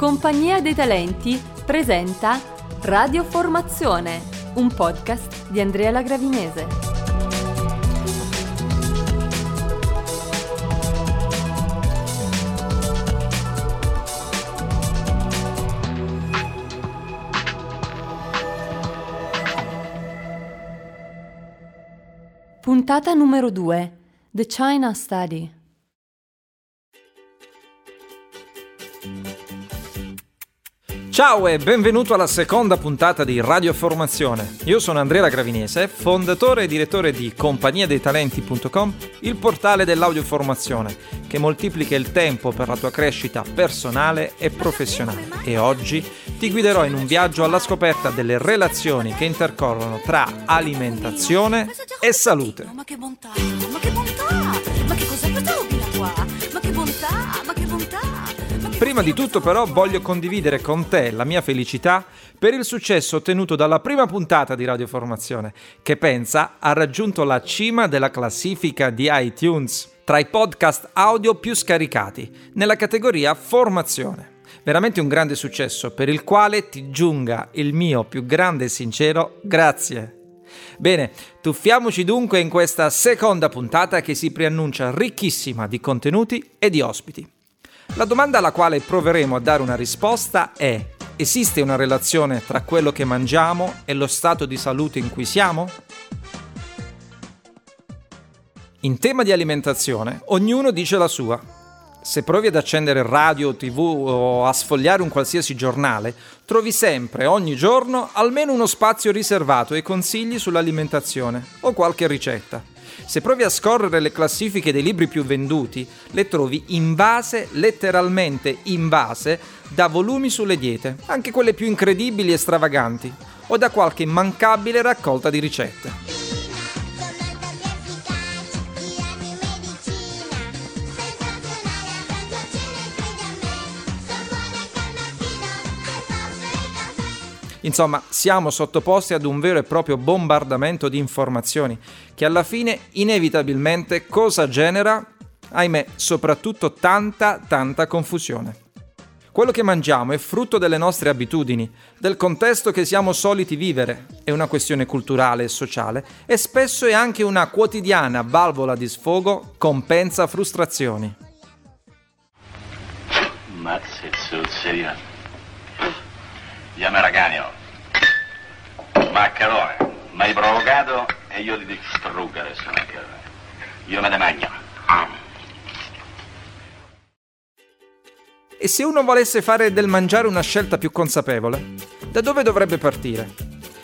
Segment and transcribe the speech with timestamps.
[0.00, 2.40] Compagnia dei Talenti presenta
[2.82, 4.22] Radio Formazione,
[4.54, 6.66] un podcast di Andrea Lagravinese.
[22.60, 23.98] Puntata numero 2
[24.30, 25.59] The China Study
[31.20, 34.56] Ciao e benvenuto alla seconda puntata di Radio Formazione.
[34.64, 42.10] Io sono Andrea Gravinese, fondatore e direttore di compagniadeitalenti.com, il portale dell'audioformazione che moltiplica il
[42.10, 45.28] tempo per la tua crescita personale e professionale.
[45.44, 46.02] E oggi
[46.38, 51.68] ti guiderò in un viaggio alla scoperta delle relazioni che intercorrono tra alimentazione
[52.00, 52.66] e salute.
[52.72, 53.28] Ma che bontà,
[53.70, 54.39] ma che bontà,
[58.80, 62.02] Prima di tutto però voglio condividere con te la mia felicità
[62.38, 67.42] per il successo ottenuto dalla prima puntata di Radio Formazione, che pensa ha raggiunto la
[67.42, 74.38] cima della classifica di iTunes tra i podcast audio più scaricati nella categoria Formazione.
[74.62, 79.40] Veramente un grande successo per il quale ti giunga il mio più grande e sincero
[79.42, 80.38] grazie.
[80.78, 81.10] Bene,
[81.42, 87.30] tuffiamoci dunque in questa seconda puntata che si preannuncia ricchissima di contenuti e di ospiti.
[87.94, 92.92] La domanda alla quale proveremo a dare una risposta è esiste una relazione tra quello
[92.92, 95.68] che mangiamo e lo stato di salute in cui siamo?
[98.80, 101.38] In tema di alimentazione, ognuno dice la sua.
[102.02, 106.14] Se provi ad accendere radio, tv o a sfogliare un qualsiasi giornale,
[106.46, 112.62] trovi sempre, ogni giorno, almeno uno spazio riservato ai consigli sull'alimentazione o qualche ricetta.
[113.06, 119.38] Se provi a scorrere le classifiche dei libri più venduti, le trovi invase, letteralmente invase,
[119.68, 123.12] da volumi sulle diete, anche quelle più incredibili e stravaganti,
[123.48, 126.29] o da qualche immancabile raccolta di ricette.
[137.62, 141.78] Insomma, siamo sottoposti ad un vero e proprio bombardamento di informazioni
[142.14, 145.04] che alla fine inevitabilmente cosa genera?
[145.52, 148.68] Ahimè, soprattutto tanta, tanta confusione.
[149.32, 154.32] Quello che mangiamo è frutto delle nostre abitudini, del contesto che siamo soliti vivere, è
[154.32, 160.26] una questione culturale e sociale e spesso è anche una quotidiana valvola di sfogo compensa
[160.26, 161.14] frustrazioni.
[163.54, 164.08] Mazza
[166.80, 167.44] sul Andiamo raganio.
[169.12, 169.76] Maccherone,
[170.12, 173.18] mi hai provocato e io ti distruggo adesso maccherone.
[173.86, 174.48] Io me ne mangio.
[178.58, 181.74] E se uno volesse fare del mangiare una scelta più consapevole,
[182.10, 183.28] da dove dovrebbe partire?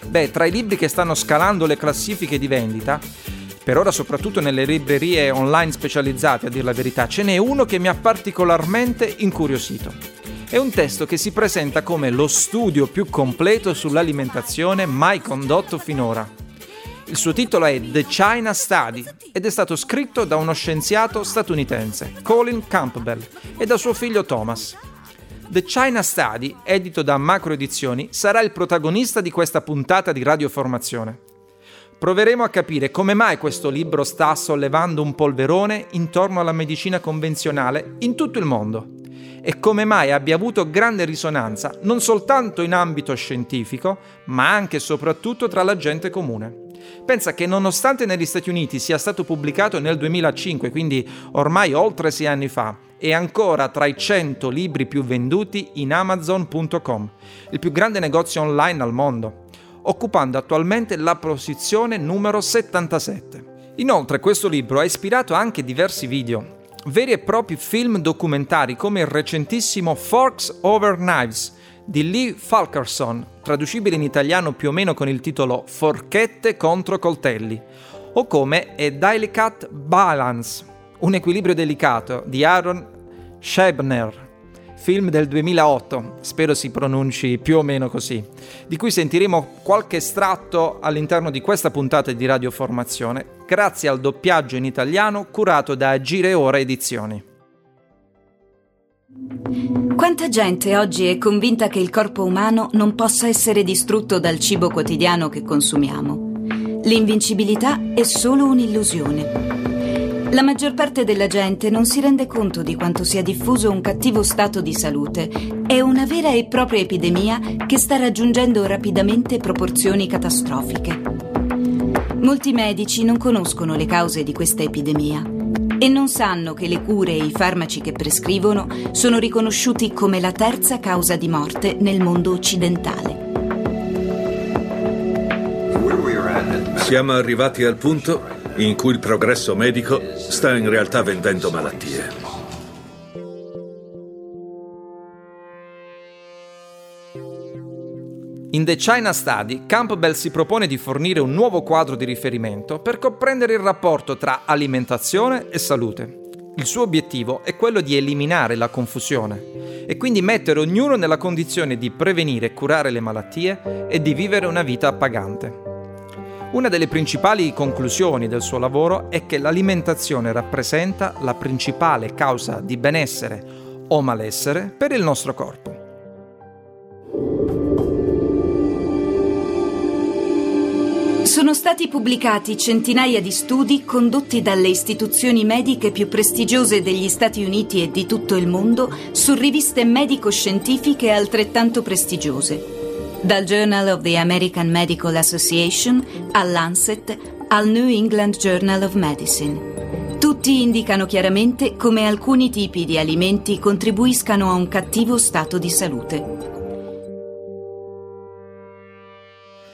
[0.06, 2.98] Beh, tra i libri che stanno scalando le classifiche di vendita,
[3.62, 7.78] per ora soprattutto nelle librerie online specializzate a dir la verità, ce n'è uno che
[7.78, 10.16] mi ha particolarmente incuriosito.
[10.48, 16.26] È un testo che si presenta come lo studio più completo sull'alimentazione mai condotto finora.
[17.06, 22.14] Il suo titolo è The China Study ed è stato scritto da uno scienziato statunitense,
[22.22, 23.26] Colin Campbell,
[23.58, 24.76] e da suo figlio Thomas.
[25.48, 31.25] The China Study, edito da Macro Edizioni, sarà il protagonista di questa puntata di radioformazione.
[31.98, 37.94] Proveremo a capire come mai questo libro sta sollevando un polverone intorno alla medicina convenzionale
[38.00, 38.88] in tutto il mondo
[39.40, 43.96] e come mai abbia avuto grande risonanza non soltanto in ambito scientifico,
[44.26, 46.64] ma anche e soprattutto tra la gente comune.
[47.06, 52.26] Pensa che nonostante negli Stati Uniti sia stato pubblicato nel 2005, quindi ormai oltre sei
[52.26, 57.10] anni fa, è ancora tra i 100 libri più venduti in Amazon.com,
[57.50, 59.44] il più grande negozio online al mondo,
[59.88, 63.55] occupando attualmente la posizione numero 77.
[63.76, 69.06] Inoltre questo libro ha ispirato anche diversi video, veri e propri film documentari come il
[69.06, 75.20] recentissimo Forks Over Knives di Lee Falkerson, traducibile in italiano più o meno con il
[75.20, 77.61] titolo Forchette contro coltelli,
[78.14, 80.64] o come A Delicate Balance,
[81.00, 82.87] un equilibrio delicato di Aaron
[83.38, 84.25] Schebner,
[84.87, 88.23] film del 2008, spero si pronunci più o meno così,
[88.69, 94.65] di cui sentiremo qualche estratto all'interno di questa puntata di radioformazione, grazie al doppiaggio in
[94.65, 97.21] italiano curato da Agire Ora Edizioni.
[99.97, 104.71] Quanta gente oggi è convinta che il corpo umano non possa essere distrutto dal cibo
[104.71, 106.33] quotidiano che consumiamo?
[106.85, 109.75] L'invincibilità è solo un'illusione.
[110.31, 114.23] La maggior parte della gente non si rende conto di quanto sia diffuso un cattivo
[114.23, 115.31] stato di salute.
[115.67, 121.00] È una vera e propria epidemia che sta raggiungendo rapidamente proporzioni catastrofiche.
[122.20, 125.23] Molti medici non conoscono le cause di questa epidemia
[125.78, 130.32] e non sanno che le cure e i farmaci che prescrivono sono riconosciuti come la
[130.32, 133.25] terza causa di morte nel mondo occidentale.
[136.76, 142.35] Siamo arrivati al punto in cui il progresso medico sta in realtà vendendo malattie.
[148.50, 152.99] In The China Study, Campbell si propone di fornire un nuovo quadro di riferimento per
[152.99, 156.20] comprendere il rapporto tra alimentazione e salute.
[156.56, 161.76] Il suo obiettivo è quello di eliminare la confusione e quindi mettere ognuno nella condizione
[161.76, 165.75] di prevenire e curare le malattie e di vivere una vita appagante.
[166.52, 172.76] Una delle principali conclusioni del suo lavoro è che l'alimentazione rappresenta la principale causa di
[172.76, 173.44] benessere
[173.88, 175.84] o malessere per il nostro corpo.
[181.25, 187.82] Sono stati pubblicati centinaia di studi condotti dalle istituzioni mediche più prestigiose degli Stati Uniti
[187.82, 192.75] e di tutto il mondo su riviste medico-scientifiche altrettanto prestigiose
[193.26, 197.19] dal Journal of the American Medical Association al Lancet
[197.49, 200.17] al New England Journal of Medicine.
[200.20, 206.25] Tutti indicano chiaramente come alcuni tipi di alimenti contribuiscano a un cattivo stato di salute.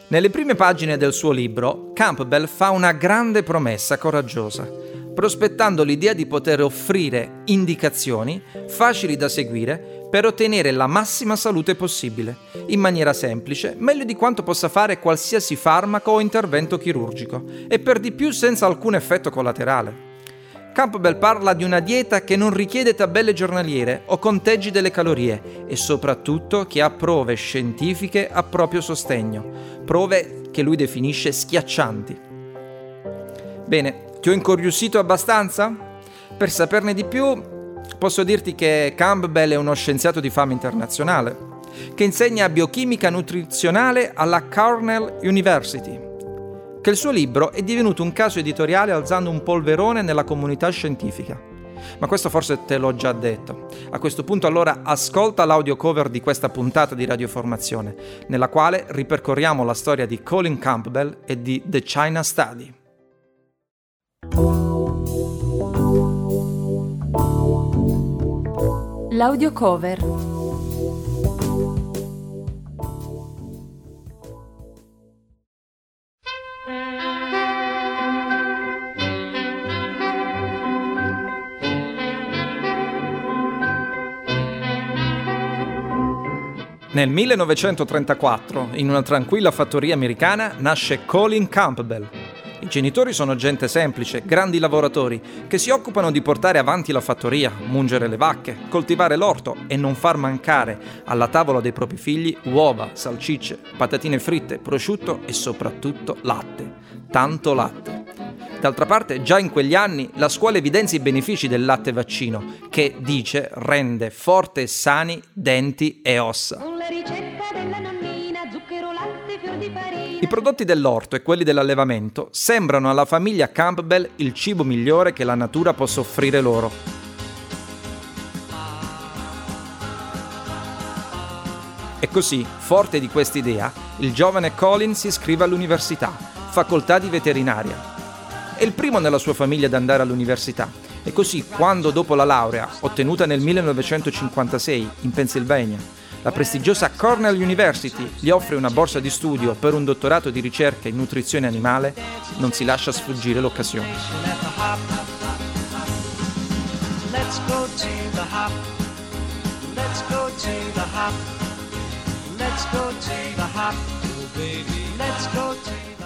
[0.08, 4.66] Nelle prime pagine del suo libro, Campbell fa una grande promessa coraggiosa,
[5.14, 12.36] prospettando l'idea di poter offrire indicazioni facili da seguire per ottenere la massima salute possibile,
[12.66, 17.98] in maniera semplice, meglio di quanto possa fare qualsiasi farmaco o intervento chirurgico, e per
[17.98, 20.10] di più senza alcun effetto collaterale.
[20.72, 25.76] Campbell parla di una dieta che non richiede tabelle giornaliere o conteggi delle calorie e
[25.76, 29.44] soprattutto che ha prove scientifiche a proprio sostegno,
[29.84, 32.20] prove che lui definisce schiaccianti.
[33.66, 35.74] Bene, ti ho incuriosito abbastanza?
[36.34, 37.52] Per saperne di più
[37.98, 41.36] Posso dirti che Campbell è uno scienziato di fama internazionale,
[41.94, 46.00] che insegna biochimica nutrizionale alla Cornell University,
[46.80, 51.40] che il suo libro è divenuto un caso editoriale alzando un polverone nella comunità scientifica.
[51.98, 53.68] Ma questo forse te l'ho già detto.
[53.90, 57.94] A questo punto allora ascolta l'audio cover di questa puntata di radioformazione,
[58.28, 62.81] nella quale ripercorriamo la storia di Colin Campbell e di The China Study.
[69.14, 69.98] L'audio cover.
[86.92, 92.08] Nel 1934, in una tranquilla fattoria americana, nasce Colin Campbell,
[92.62, 97.52] i genitori sono gente semplice, grandi lavoratori, che si occupano di portare avanti la fattoria,
[97.66, 102.90] mungere le vacche, coltivare l'orto e non far mancare alla tavola dei propri figli uova,
[102.92, 106.80] salsicce, patatine fritte, prosciutto e soprattutto latte.
[107.10, 108.04] Tanto latte.
[108.60, 112.94] D'altra parte, già in quegli anni la scuola evidenzia i benefici del latte vaccino, che
[112.98, 116.58] dice rende forte e sani denti e ossa.
[116.58, 120.01] Con la ricetta della nonnina, zucchero, latte, fior di farina.
[120.22, 125.34] I prodotti dell'orto e quelli dell'allevamento sembrano alla famiglia Campbell il cibo migliore che la
[125.34, 126.70] natura possa offrire loro.
[131.98, 138.54] E così, forte di quest'idea, il giovane Colin si iscrive all'università, facoltà di veterinaria.
[138.54, 140.70] È il primo nella sua famiglia ad andare all'università
[141.02, 148.10] e così, quando dopo la laurea, ottenuta nel 1956 in Pennsylvania, la prestigiosa Cornell University
[148.20, 151.94] gli offre una borsa di studio per un dottorato di ricerca in nutrizione animale,
[152.38, 153.90] non si lascia sfuggire l'occasione.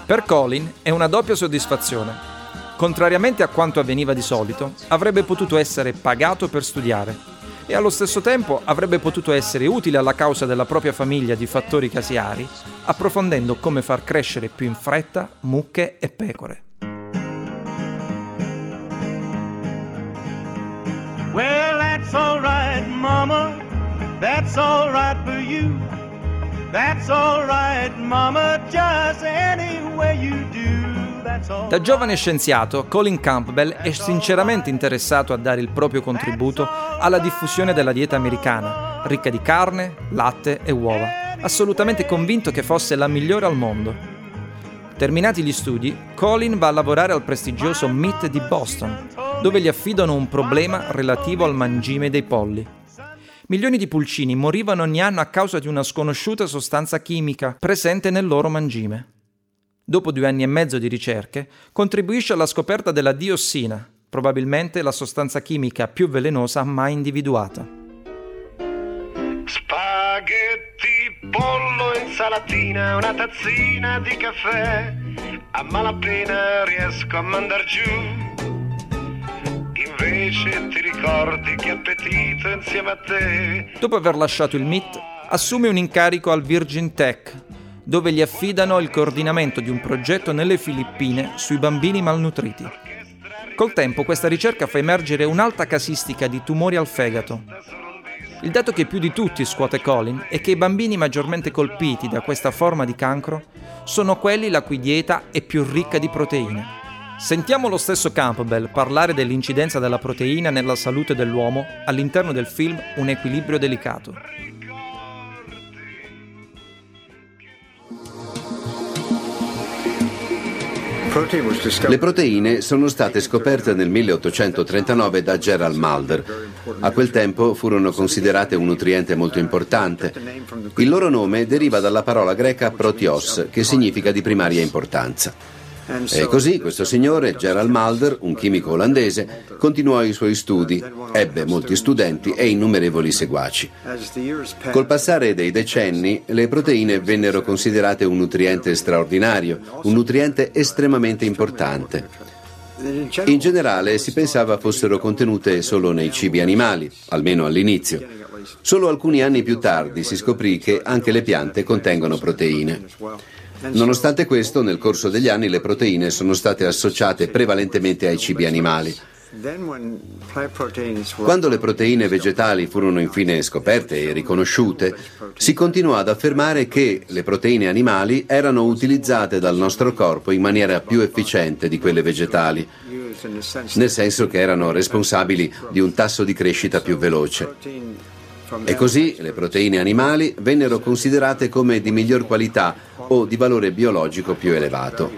[0.07, 2.35] Per Colin è una doppia soddisfazione.
[2.77, 7.35] Contrariamente a quanto avveniva di solito, avrebbe potuto essere pagato per studiare
[7.67, 11.91] e allo stesso tempo avrebbe potuto essere utile alla causa della propria famiglia di fattori
[11.91, 12.49] casiari,
[12.85, 16.63] approfondendo come far crescere più in fretta mucche e pecore.
[21.33, 23.55] Well, that's alright, mama.
[24.21, 25.79] That's alright for you.
[26.73, 30.96] That's alright, mama, just any way you do.
[31.69, 36.69] Da giovane scienziato, Colin Campbell è sinceramente interessato a dare il proprio contributo
[36.99, 42.95] alla diffusione della dieta americana, ricca di carne, latte e uova, assolutamente convinto che fosse
[42.95, 43.95] la migliore al mondo.
[44.97, 49.09] Terminati gli studi, Colin va a lavorare al prestigioso MIT di Boston,
[49.43, 52.67] dove gli affidano un problema relativo al mangime dei polli.
[53.49, 58.27] Milioni di pulcini morivano ogni anno a causa di una sconosciuta sostanza chimica presente nel
[58.27, 59.16] loro mangime.
[59.89, 65.41] Dopo due anni e mezzo di ricerche, contribuisce alla scoperta della diossina, probabilmente la sostanza
[65.41, 67.65] chimica più velenosa mai individuata.
[69.45, 74.93] Spaghetti, pollo, insalatina, una tazzina di caffè.
[75.53, 78.35] A malapena riesco a mandar giù
[79.87, 83.73] invece ti ricordi che appetito insieme a te.
[83.79, 87.45] Dopo aver lasciato il MIT, assume un incarico al Virgin Tech,
[87.89, 92.69] dove gli affidano il coordinamento di un progetto nelle Filippine sui bambini malnutriti.
[93.55, 97.45] Col tempo questa ricerca fa emergere un'alta casistica di tumori al fegato.
[98.43, 102.23] Il dato che più di tutti scuote Colin è che i bambini maggiormente colpiti da
[102.23, 103.45] questa forma di cancro
[103.85, 106.67] sono quelli la cui dieta è più ricca di proteine.
[107.19, 113.09] Sentiamo lo stesso Campbell parlare dell'incidenza della proteina nella salute dell'uomo all'interno del film Un
[113.11, 114.13] equilibrio delicato.
[121.17, 126.23] Le proteine sono state scoperte nel 1839 da Gerald Mulder.
[126.81, 130.13] A quel tempo furono considerate un nutriente molto importante.
[130.77, 135.56] Il loro nome deriva dalla parola greca proteos, che significa di primaria importanza.
[136.11, 141.77] E così questo signore, Gerald Mulder, un chimico olandese, continuò i suoi studi, ebbe molti
[141.77, 143.71] studenti e innumerevoli seguaci.
[144.73, 152.09] Col passare dei decenni, le proteine vennero considerate un nutriente straordinario, un nutriente estremamente importante.
[153.27, 158.05] In generale si pensava fossero contenute solo nei cibi animali, almeno all'inizio.
[158.61, 162.85] Solo alcuni anni più tardi si scoprì che anche le piante contengono proteine.
[163.73, 168.95] Nonostante questo, nel corso degli anni le proteine sono state associate prevalentemente ai cibi animali.
[171.17, 174.95] Quando le proteine vegetali furono infine scoperte e riconosciute,
[175.37, 180.81] si continuò ad affermare che le proteine animali erano utilizzate dal nostro corpo in maniera
[180.81, 182.67] più efficiente di quelle vegetali,
[183.75, 188.05] nel senso che erano responsabili di un tasso di crescita più veloce.
[188.65, 194.35] E così le proteine animali vennero considerate come di miglior qualità o di valore biologico
[194.35, 195.11] più elevato.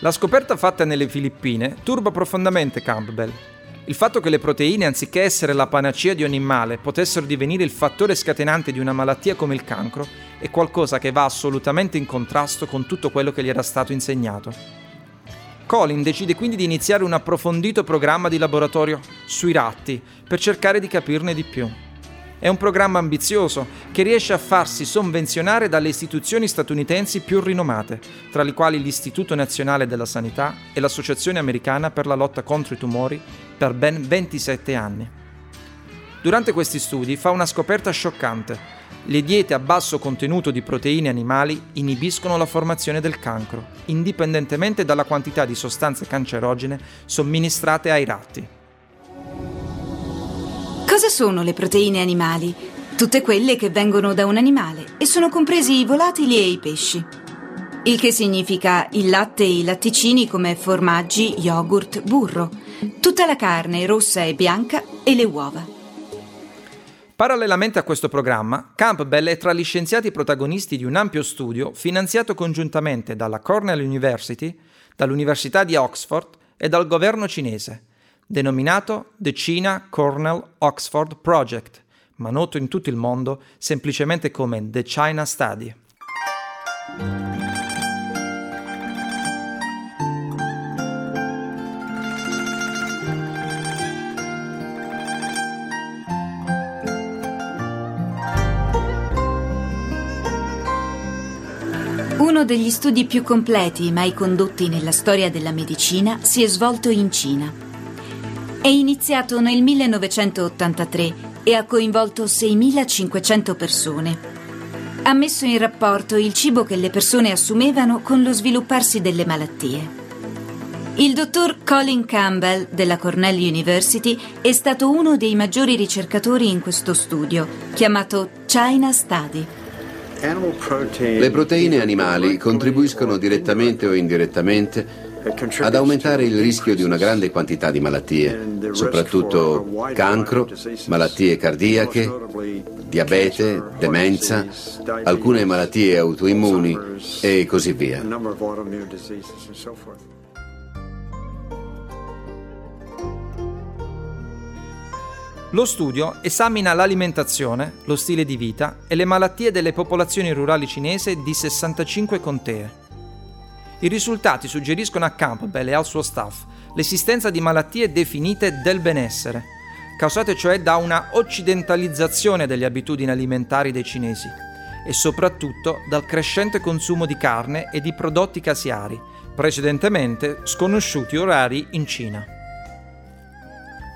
[0.00, 3.30] La scoperta fatta nelle Filippine turba profondamente Campbell
[3.86, 7.70] il fatto che le proteine, anziché essere la panacea di ogni male, potessero divenire il
[7.70, 10.06] fattore scatenante di una malattia come il cancro,
[10.38, 14.52] è qualcosa che va assolutamente in contrasto con tutto quello che gli era stato insegnato.
[15.66, 20.88] Colin decide quindi di iniziare un approfondito programma di laboratorio sui ratti per cercare di
[20.88, 21.68] capirne di più.
[22.40, 28.00] È un programma ambizioso che riesce a farsi sovvenzionare dalle istituzioni statunitensi più rinomate,
[28.32, 32.78] tra le quali l'Istituto Nazionale della Sanità e l'Associazione Americana per la lotta contro i
[32.78, 33.20] tumori
[33.58, 35.06] per ben 27 anni.
[36.22, 38.58] Durante questi studi fa una scoperta scioccante.
[39.04, 45.04] Le diete a basso contenuto di proteine animali inibiscono la formazione del cancro, indipendentemente dalla
[45.04, 48.58] quantità di sostanze cancerogene somministrate ai ratti.
[51.00, 52.54] Cosa sono le proteine animali?
[52.94, 57.02] Tutte quelle che vengono da un animale e sono compresi i volatili e i pesci.
[57.84, 62.50] Il che significa il latte e i latticini come formaggi, yogurt, burro,
[63.00, 65.66] tutta la carne rossa e bianca e le uova.
[67.16, 72.34] Parallelamente a questo programma, Campbell è tra gli scienziati protagonisti di un ampio studio finanziato
[72.34, 74.54] congiuntamente dalla Cornell University,
[74.94, 77.84] dall'Università di Oxford e dal governo cinese
[78.30, 81.82] denominato The China Cornell Oxford Project,
[82.16, 85.74] ma noto in tutto il mondo semplicemente come The China Study.
[102.18, 107.10] Uno degli studi più completi mai condotti nella storia della medicina si è svolto in
[107.10, 107.69] Cina.
[108.62, 111.14] È iniziato nel 1983
[111.44, 114.18] e ha coinvolto 6.500 persone.
[115.02, 119.88] Ha messo in rapporto il cibo che le persone assumevano con lo svilupparsi delle malattie.
[120.96, 126.92] Il dottor Colin Campbell della Cornell University è stato uno dei maggiori ricercatori in questo
[126.92, 129.46] studio, chiamato China Study.
[130.98, 135.08] Le proteine animali contribuiscono direttamente o indirettamente
[135.60, 140.48] ad aumentare il rischio di una grande quantità di malattie, soprattutto cancro,
[140.86, 142.10] malattie cardiache,
[142.88, 144.46] diabete, demenza,
[145.04, 146.78] alcune malattie autoimmuni
[147.20, 148.02] e così via.
[155.52, 161.22] Lo studio esamina l'alimentazione, lo stile di vita e le malattie delle popolazioni rurali cinese
[161.24, 162.79] di 65 contee.
[163.82, 166.44] I risultati suggeriscono a Campbell e al suo staff
[166.74, 169.44] l'esistenza di malattie definite del benessere,
[169.98, 174.28] causate cioè da una occidentalizzazione delle abitudini alimentari dei cinesi
[174.86, 179.00] e soprattutto dal crescente consumo di carne e di prodotti casiari,
[179.34, 182.24] precedentemente sconosciuti o rari in Cina.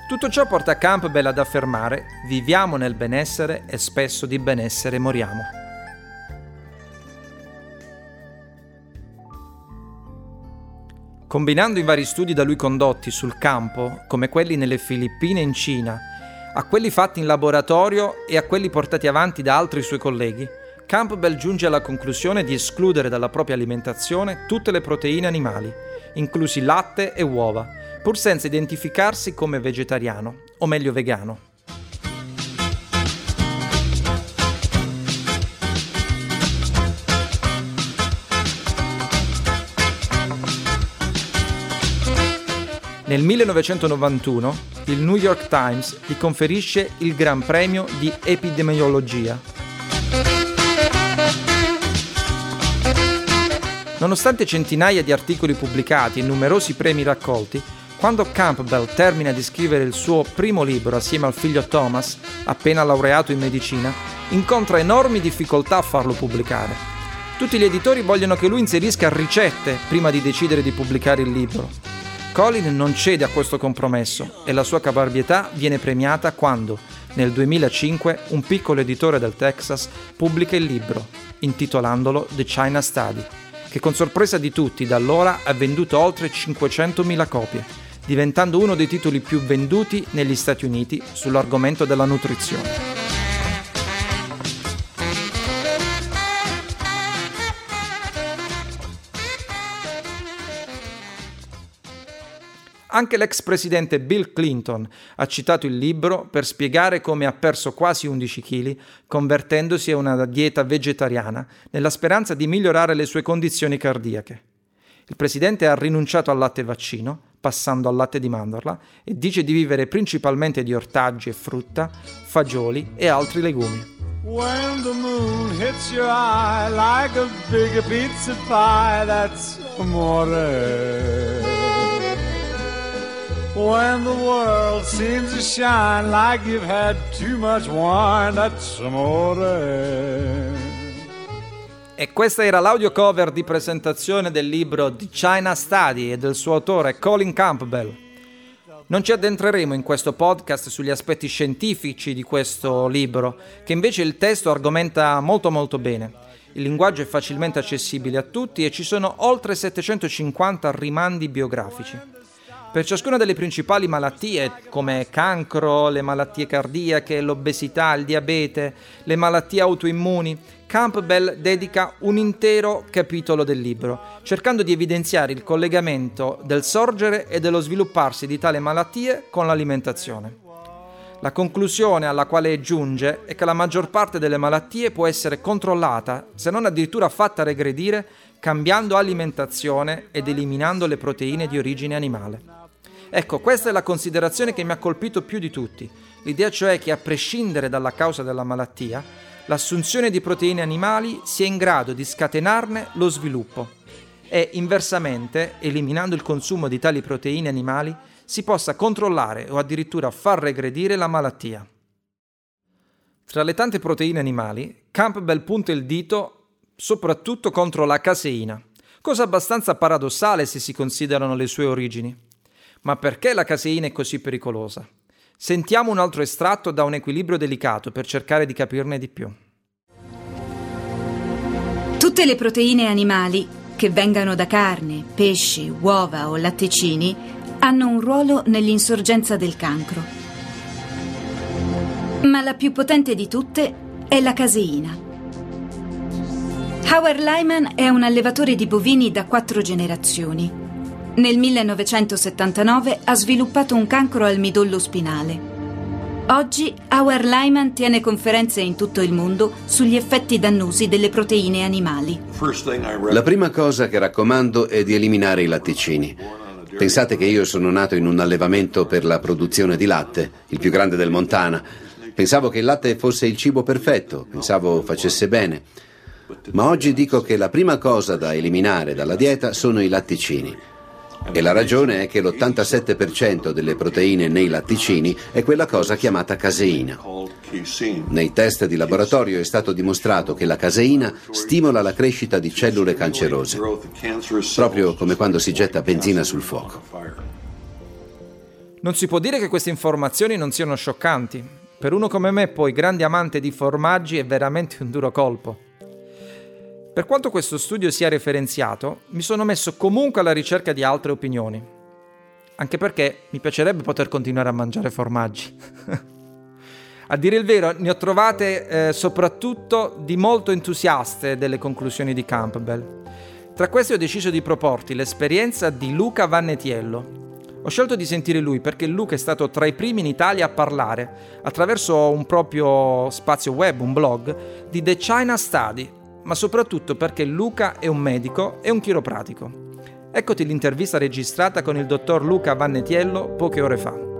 [0.08, 5.63] Tutto ciò porta Campbell ad affermare viviamo nel benessere e spesso di benessere moriamo.
[11.34, 15.52] Combinando i vari studi da lui condotti sul campo, come quelli nelle Filippine e in
[15.52, 15.98] Cina,
[16.54, 20.46] a quelli fatti in laboratorio e a quelli portati avanti da altri suoi colleghi,
[20.86, 25.72] Campbell giunge alla conclusione di escludere dalla propria alimentazione tutte le proteine animali,
[26.12, 27.66] inclusi latte e uova,
[28.00, 31.53] pur senza identificarsi come vegetariano, o meglio vegano.
[43.06, 44.56] Nel 1991
[44.86, 49.38] il New York Times gli conferisce il Gran Premio di Epidemiologia.
[53.98, 57.60] Nonostante centinaia di articoli pubblicati e numerosi premi raccolti,
[57.98, 63.32] quando Campbell termina di scrivere il suo primo libro assieme al figlio Thomas, appena laureato
[63.32, 63.92] in medicina,
[64.30, 66.74] incontra enormi difficoltà a farlo pubblicare.
[67.36, 71.94] Tutti gli editori vogliono che lui inserisca ricette prima di decidere di pubblicare il libro.
[72.34, 76.80] Colin non cede a questo compromesso e la sua caparbietà viene premiata quando,
[77.12, 81.06] nel 2005, un piccolo editore del Texas pubblica il libro,
[81.38, 83.24] intitolandolo The China Study,
[83.68, 87.64] che con sorpresa di tutti da allora ha venduto oltre 500.000 copie,
[88.04, 93.03] diventando uno dei titoli più venduti negli Stati Uniti sull'argomento della nutrizione.
[102.94, 108.06] Anche l'ex presidente Bill Clinton ha citato il libro per spiegare come ha perso quasi
[108.06, 108.76] 11 kg
[109.08, 114.42] convertendosi a una dieta vegetariana nella speranza di migliorare le sue condizioni cardiache.
[115.08, 119.52] Il presidente ha rinunciato al latte vaccino, passando al latte di mandorla, e dice di
[119.52, 121.90] vivere principalmente di ortaggi e frutta,
[122.26, 123.92] fagioli e altri legumi.
[124.22, 131.53] When the moon hits your eye like a big pizza pie, that's amore.
[133.54, 140.50] When the world seems to shine like you've had too much wine, that's amore.
[141.94, 146.54] E questa era l'audio cover di presentazione del libro The China Study e del suo
[146.54, 147.94] autore Colin Campbell.
[148.86, 154.18] Non ci addentreremo in questo podcast sugli aspetti scientifici di questo libro, che invece il
[154.18, 156.12] testo argomenta molto molto bene.
[156.54, 162.23] Il linguaggio è facilmente accessibile a tutti e ci sono oltre 750 rimandi biografici.
[162.74, 169.60] Per ciascuna delle principali malattie, come cancro, le malattie cardiache, l'obesità, il diabete, le malattie
[169.60, 177.28] autoimmuni, Campbell dedica un intero capitolo del libro, cercando di evidenziare il collegamento del sorgere
[177.28, 180.38] e dello svilupparsi di tali malattie con l'alimentazione.
[181.20, 186.26] La conclusione alla quale giunge è che la maggior parte delle malattie può essere controllata,
[186.34, 188.04] se non addirittura fatta regredire,
[188.40, 192.63] cambiando alimentazione ed eliminando le proteine di origine animale.
[193.16, 195.88] Ecco, questa è la considerazione che mi ha colpito più di tutti.
[196.24, 199.04] L'idea cioè che a prescindere dalla causa della malattia,
[199.44, 203.68] l'assunzione di proteine animali sia in grado di scatenarne lo sviluppo
[204.28, 210.40] e inversamente, eliminando il consumo di tali proteine animali, si possa controllare o addirittura far
[210.40, 211.64] regredire la malattia.
[213.26, 218.60] Tra le tante proteine animali, Campbell punta il dito soprattutto contro la caseina,
[219.00, 222.23] cosa abbastanza paradossale se si considerano le sue origini.
[222.84, 224.86] Ma perché la caseina è così pericolosa?
[225.36, 229.32] Sentiamo un altro estratto da un equilibrio delicato per cercare di capirne di più.
[231.98, 237.16] Tutte le proteine animali che vengano da carne, pesci, uova o latticini,
[237.60, 240.02] hanno un ruolo nell'insorgenza del cancro.
[242.24, 243.74] Ma la più potente di tutte
[244.08, 244.94] è la caseina.
[246.92, 250.63] Howard Lyman è un allevatore di bovini da quattro generazioni.
[251.16, 255.52] Nel 1979 ha sviluppato un cancro al midollo spinale.
[256.26, 262.20] Oggi Howard Lyman tiene conferenze in tutto il mondo sugli effetti dannosi delle proteine animali.
[263.10, 266.16] La prima cosa che raccomando è di eliminare i latticini.
[266.76, 270.72] Pensate che io sono nato in un allevamento per la produzione di latte, il più
[270.72, 271.62] grande del Montana.
[272.12, 275.62] Pensavo che il latte fosse il cibo perfetto, pensavo facesse bene.
[276.54, 280.72] Ma oggi dico che la prima cosa da eliminare dalla dieta sono i latticini.
[281.32, 287.00] E la ragione è che l'87% delle proteine nei latticini è quella cosa chiamata caseina.
[288.08, 292.94] Nei test di laboratorio è stato dimostrato che la caseina stimola la crescita di cellule
[292.94, 293.58] cancerose,
[294.54, 296.82] proprio come quando si getta benzina sul fuoco.
[298.80, 301.42] Non si può dire che queste informazioni non siano scioccanti.
[301.78, 305.63] Per uno come me, poi grande amante di formaggi, è veramente un duro colpo.
[306.94, 311.60] Per quanto questo studio sia referenziato, mi sono messo comunque alla ricerca di altre opinioni.
[312.54, 315.58] Anche perché mi piacerebbe poter continuare a mangiare formaggi.
[317.08, 322.24] a dire il vero, ne ho trovate eh, soprattutto di molto entusiaste delle conclusioni di
[322.24, 323.02] Campbell.
[323.56, 327.22] Tra queste ho deciso di proporti l'esperienza di Luca Vannetiello.
[327.60, 330.50] Ho scelto di sentire lui perché Luca è stato tra i primi in Italia a
[330.50, 334.36] parlare, attraverso un proprio spazio web, un blog,
[334.70, 339.62] di The China Study, ma soprattutto perché Luca è un medico e un chiropratico.
[340.10, 344.12] Eccoti l'intervista registrata con il dottor Luca Vannetiello poche ore fa.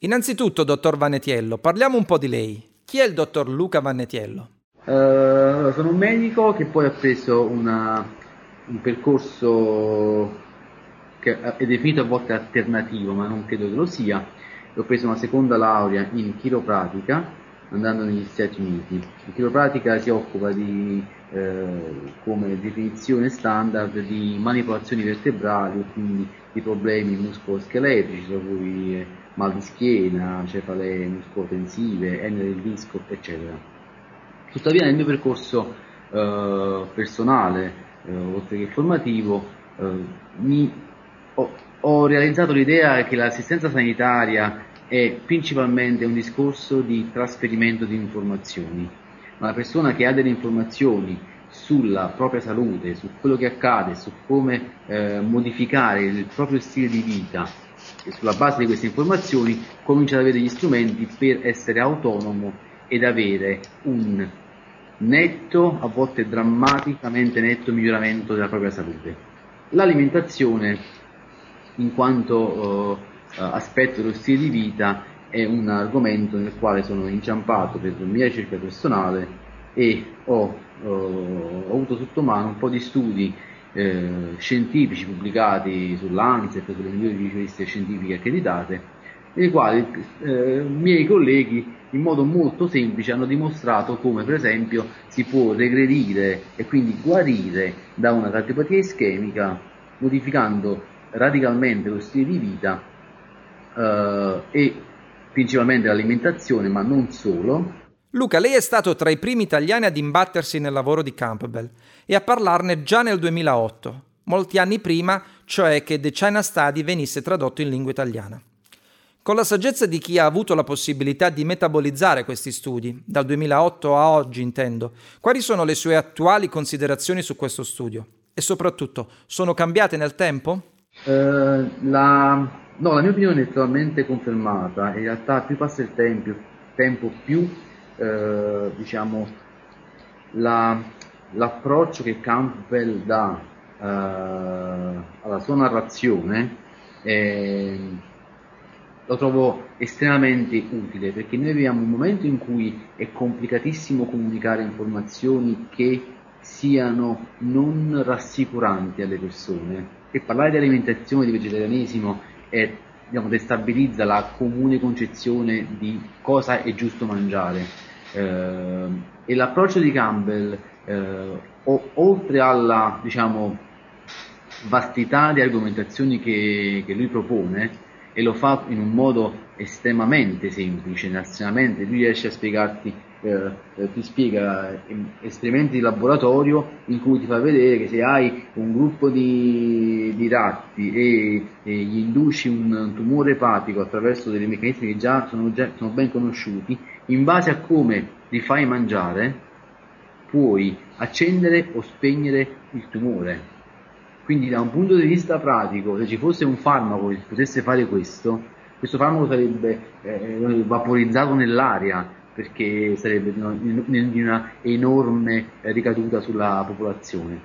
[0.00, 2.64] Innanzitutto, dottor Vannetiello, parliamo un po' di lei.
[2.84, 4.48] Chi è il dottor Luca Vannetiello?
[4.84, 8.08] Uh, sono un medico che poi ha preso una,
[8.66, 10.46] un percorso
[11.20, 14.24] che è definito a volte alternativo, ma non credo che lo sia.
[14.74, 18.98] Ho preso una seconda laurea in chiropratica andando negli Stati Uniti.
[18.98, 27.16] La chiropratica si occupa di, eh, come definizione standard di manipolazioni vertebrali, quindi di problemi
[27.16, 33.56] muscoloscheletrici, tra cui eh, mal di schiena, cefalee muscolotensive, enne del disco, eccetera.
[34.50, 35.74] Tuttavia nel mio percorso
[36.10, 37.72] eh, personale,
[38.04, 39.44] eh, oltre che formativo,
[39.76, 40.04] eh,
[40.36, 40.86] mi
[41.80, 48.88] ho, realizzato l'idea che l'assistenza sanitaria è principalmente un discorso di trasferimento di informazioni.
[49.38, 54.72] Una persona che ha delle informazioni sulla propria salute, su quello che accade, su come
[54.86, 57.48] eh, modificare il proprio stile di vita
[58.04, 62.52] e sulla base di queste informazioni comincia ad avere gli strumenti per essere autonomo
[62.88, 64.28] ed avere un
[64.98, 69.26] netto, a volte drammaticamente netto miglioramento della propria salute.
[69.70, 70.78] L'alimentazione
[71.78, 77.78] in quanto uh, aspetto dello stile di vita è un argomento nel quale sono inciampato
[77.78, 79.26] per mia ricerca personale
[79.74, 83.34] e ho, uh, ho avuto sotto mano un po' di studi
[83.72, 88.82] eh, scientifici pubblicati sull'ANSET, sulle migliori riviste scientifiche accreditate,
[89.34, 89.86] nei quali
[90.22, 96.42] eh, miei colleghi in modo molto semplice hanno dimostrato come per esempio si può regredire
[96.56, 99.58] e quindi guarire da una cardiopatia ischemica
[99.98, 102.82] modificando radicalmente lo stile di vita
[103.76, 104.82] eh, e
[105.32, 107.86] principalmente l'alimentazione, ma non solo.
[108.10, 111.70] Luca, lei è stato tra i primi italiani ad imbattersi nel lavoro di Campbell
[112.06, 117.22] e a parlarne già nel 2008, molti anni prima, cioè che The China Study venisse
[117.22, 118.40] tradotto in lingua italiana.
[119.22, 123.94] Con la saggezza di chi ha avuto la possibilità di metabolizzare questi studi, dal 2008
[123.94, 128.06] a oggi intendo, quali sono le sue attuali considerazioni su questo studio?
[128.32, 130.77] E soprattutto, sono cambiate nel tempo?
[131.04, 132.34] Eh, la,
[132.76, 136.34] no, la mia opinione è totalmente confermata, in realtà più passa il tempo,
[136.74, 137.48] tempo più
[137.96, 139.26] eh, diciamo,
[140.32, 140.80] la,
[141.32, 143.40] l'approccio che Campbell dà
[143.80, 143.84] eh,
[145.22, 146.66] alla sua narrazione
[149.06, 155.68] lo trovo estremamente utile perché noi viviamo un momento in cui è complicatissimo comunicare informazioni
[155.70, 156.02] che
[156.40, 162.70] siano non rassicuranti alle persone e parlare di alimentazione, di vegetarianesimo è,
[163.08, 167.64] diciamo, destabilizza la comune concezione di cosa è giusto mangiare.
[168.12, 168.88] Eh,
[169.26, 173.58] e l'approccio di Campbell, eh, o, oltre alla diciamo,
[174.68, 181.08] vastità di argomentazioni che, che, lui propone, e lo fa in un modo estremamente semplice,
[181.08, 187.18] nazionalmente, lui riesce a spiegarti, eh, eh, ti spiega eh, esperimenti di laboratorio in cui
[187.18, 192.48] ti fa vedere che se hai un gruppo di, di ratti e, e, gli induci
[192.48, 197.50] un tumore epatico attraverso dei meccanismi che già sono, già sono ben conosciuti, in base
[197.50, 199.34] a come li fai mangiare,
[200.30, 203.56] puoi accendere o spegnere il tumore.
[204.24, 207.86] Quindi da un punto di vista pratico, se ci fosse un farmaco che potesse fare
[207.86, 208.40] questo,
[208.78, 217.40] questo farmaco sarebbe eh, vaporizzato nell'aria perché sarebbe di una enorme ricaduta sulla popolazione.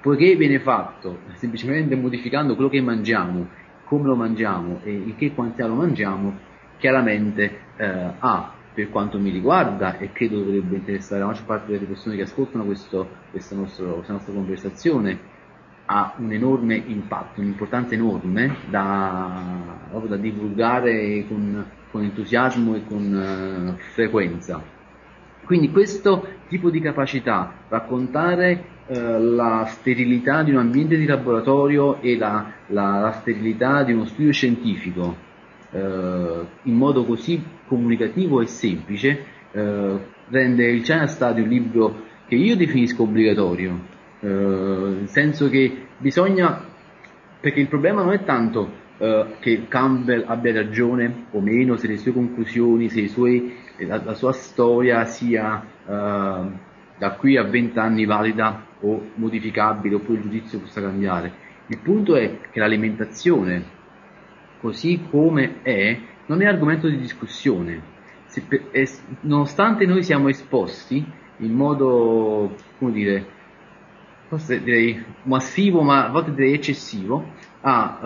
[0.00, 3.48] Poiché viene fatto semplicemente modificando quello che mangiamo,
[3.82, 6.32] come lo mangiamo e in che quantità lo mangiamo,
[6.78, 11.86] chiaramente eh, ha, per quanto mi riguarda, e credo dovrebbe interessare la maggior parte delle
[11.86, 15.18] persone che ascoltano questo, questa, nostro, questa nostra conversazione,
[15.86, 23.80] ha un enorme impatto, un'importanza enorme da, da divulgare con, con, entusiasmo e con uh,
[23.92, 24.60] frequenza.
[25.44, 32.16] Quindi questo tipo di capacità, raccontare uh, la sterilità di un ambiente di laboratorio e
[32.16, 35.16] la, la, la sterilità di uno studio scientifico
[35.70, 35.78] uh,
[36.62, 39.32] in modo così comunicativo e semplice,
[40.30, 43.78] rende il China Study un libro che io definisco obbligatorio,
[44.18, 46.60] eh, nel senso che bisogna,
[47.40, 51.96] perché il problema non è tanto uh, che Campbell abbia ragione o meno, se le
[51.96, 55.92] sue conclusioni, se suoi, la, la, sua storia sia uh,
[56.98, 61.42] da qui a 20 anni valida o modificabile oppure il giudizio possa cambiare.
[61.66, 63.64] Il punto è che l'alimentazione,
[64.60, 67.92] così come è, non è argomento di discussione.
[68.26, 68.84] Se, è,
[69.20, 71.04] nonostante noi siamo esposti
[71.38, 73.26] in modo, come dire,
[74.28, 77.32] forse direi massivo, ma a volte direi eccessivo,
[77.66, 77.98] ha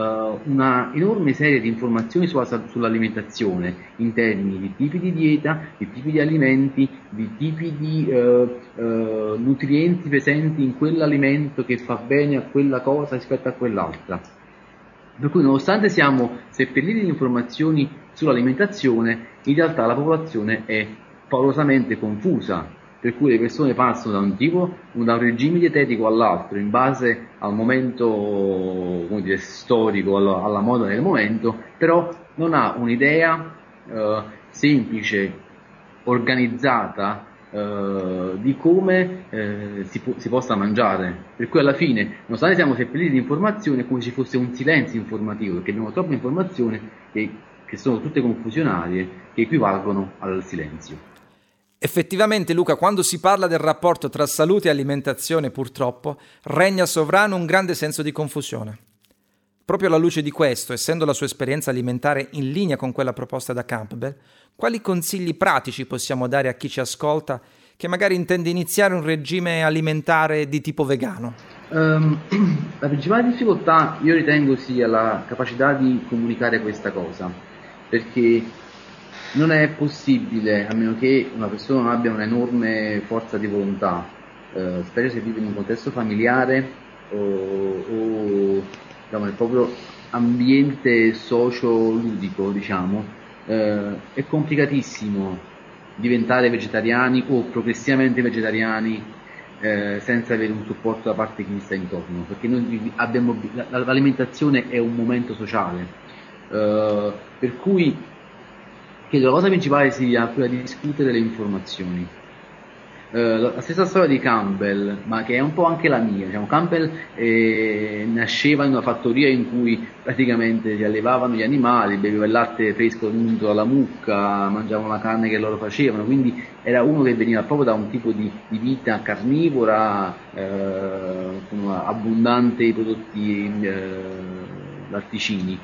[0.44, 5.90] uh, una enorme serie di informazioni sulla, sull'alimentazione in termini di tipi di dieta, di
[5.90, 12.36] tipi di alimenti, di tipi di uh, uh, nutrienti presenti in quell'alimento che fa bene
[12.36, 14.20] a quella cosa rispetto a quell'altra.
[15.18, 20.86] Per cui nonostante siamo seppelliti di informazioni sull'alimentazione, in realtà la popolazione è
[21.26, 26.58] paurosamente confusa per cui le persone passano da un tipo, da un regime dietetico all'altro
[26.58, 33.54] in base al momento dire, storico, alla, alla, moda del momento, però non ha un'idea
[33.88, 35.46] eh, semplice,
[36.04, 41.14] organizzata eh, di come eh, si, po- si, possa mangiare.
[41.36, 44.52] Per cui alla fine, nonostante siamo seppelliti di informazioni, è come se ci fosse un
[44.54, 46.80] silenzio informativo, perché abbiamo troppe informazioni
[47.12, 47.30] che,
[47.64, 51.17] che sono tutte confusionarie, che equivalgono al silenzio.
[51.80, 57.46] Effettivamente, Luca, quando si parla del rapporto tra salute e alimentazione, purtroppo, regna sovrano un
[57.46, 58.78] grande senso di confusione.
[59.64, 63.52] Proprio alla luce di questo, essendo la sua esperienza alimentare in linea con quella proposta
[63.52, 64.16] da Campbell,
[64.56, 67.40] quali consigli pratici possiamo dare a chi ci ascolta
[67.76, 71.34] che magari intende iniziare un regime alimentare di tipo vegano?
[71.68, 72.18] Um,
[72.80, 77.30] la principale difficoltà io ritengo sia la capacità di comunicare questa cosa,
[77.88, 78.42] perché
[79.32, 84.06] non è possibile, a meno che una persona non abbia un'enorme forza di volontà,
[84.54, 86.66] eh, specie se vive in un contesto familiare
[87.10, 88.62] o, o
[89.04, 89.70] diciamo, nel proprio
[90.10, 93.04] ambiente socio-ludico, diciamo,
[93.46, 95.56] eh, è complicatissimo
[95.96, 99.02] diventare vegetariani o progressivamente vegetariani
[99.60, 103.36] eh, senza avere un supporto da parte di chi sta intorno, perché noi abbiamo,
[103.70, 105.86] l'alimentazione è un momento sociale,
[106.50, 107.96] eh, per cui
[109.08, 112.06] credo la cosa principale sia quella di discutere le informazioni.
[113.10, 116.46] Uh, la stessa storia di Campbell, ma che è un po' anche la mia, diciamo,
[116.46, 122.32] Campbell eh, nasceva in una fattoria in cui praticamente si allevavano gli animali, beveva il
[122.32, 127.14] latte fresco venuto dalla mucca, mangiavano la carne che loro facevano, quindi era uno che
[127.14, 131.40] veniva proprio da un tipo di, di vita carnivora, eh,
[131.86, 134.00] abbondante di prodotti eh,
[134.90, 135.58] latticini.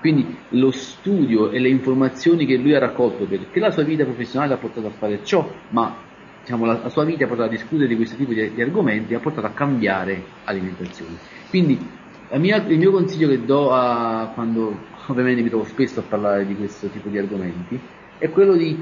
[0.00, 4.54] Quindi lo studio e le informazioni che lui ha raccolto, perché la sua vita professionale
[4.54, 5.96] ha portato a fare ciò, ma
[6.40, 9.14] diciamo, la, la, sua vita ha portato a discutere di questo tipo di, di argomenti,
[9.14, 11.16] ha portato a cambiare alimentazione.
[11.50, 11.78] Quindi
[12.36, 16.54] mia, il mio consiglio che do a, quando ovviamente mi trovo spesso a parlare di
[16.54, 17.80] questo tipo di argomenti
[18.18, 18.76] è quello di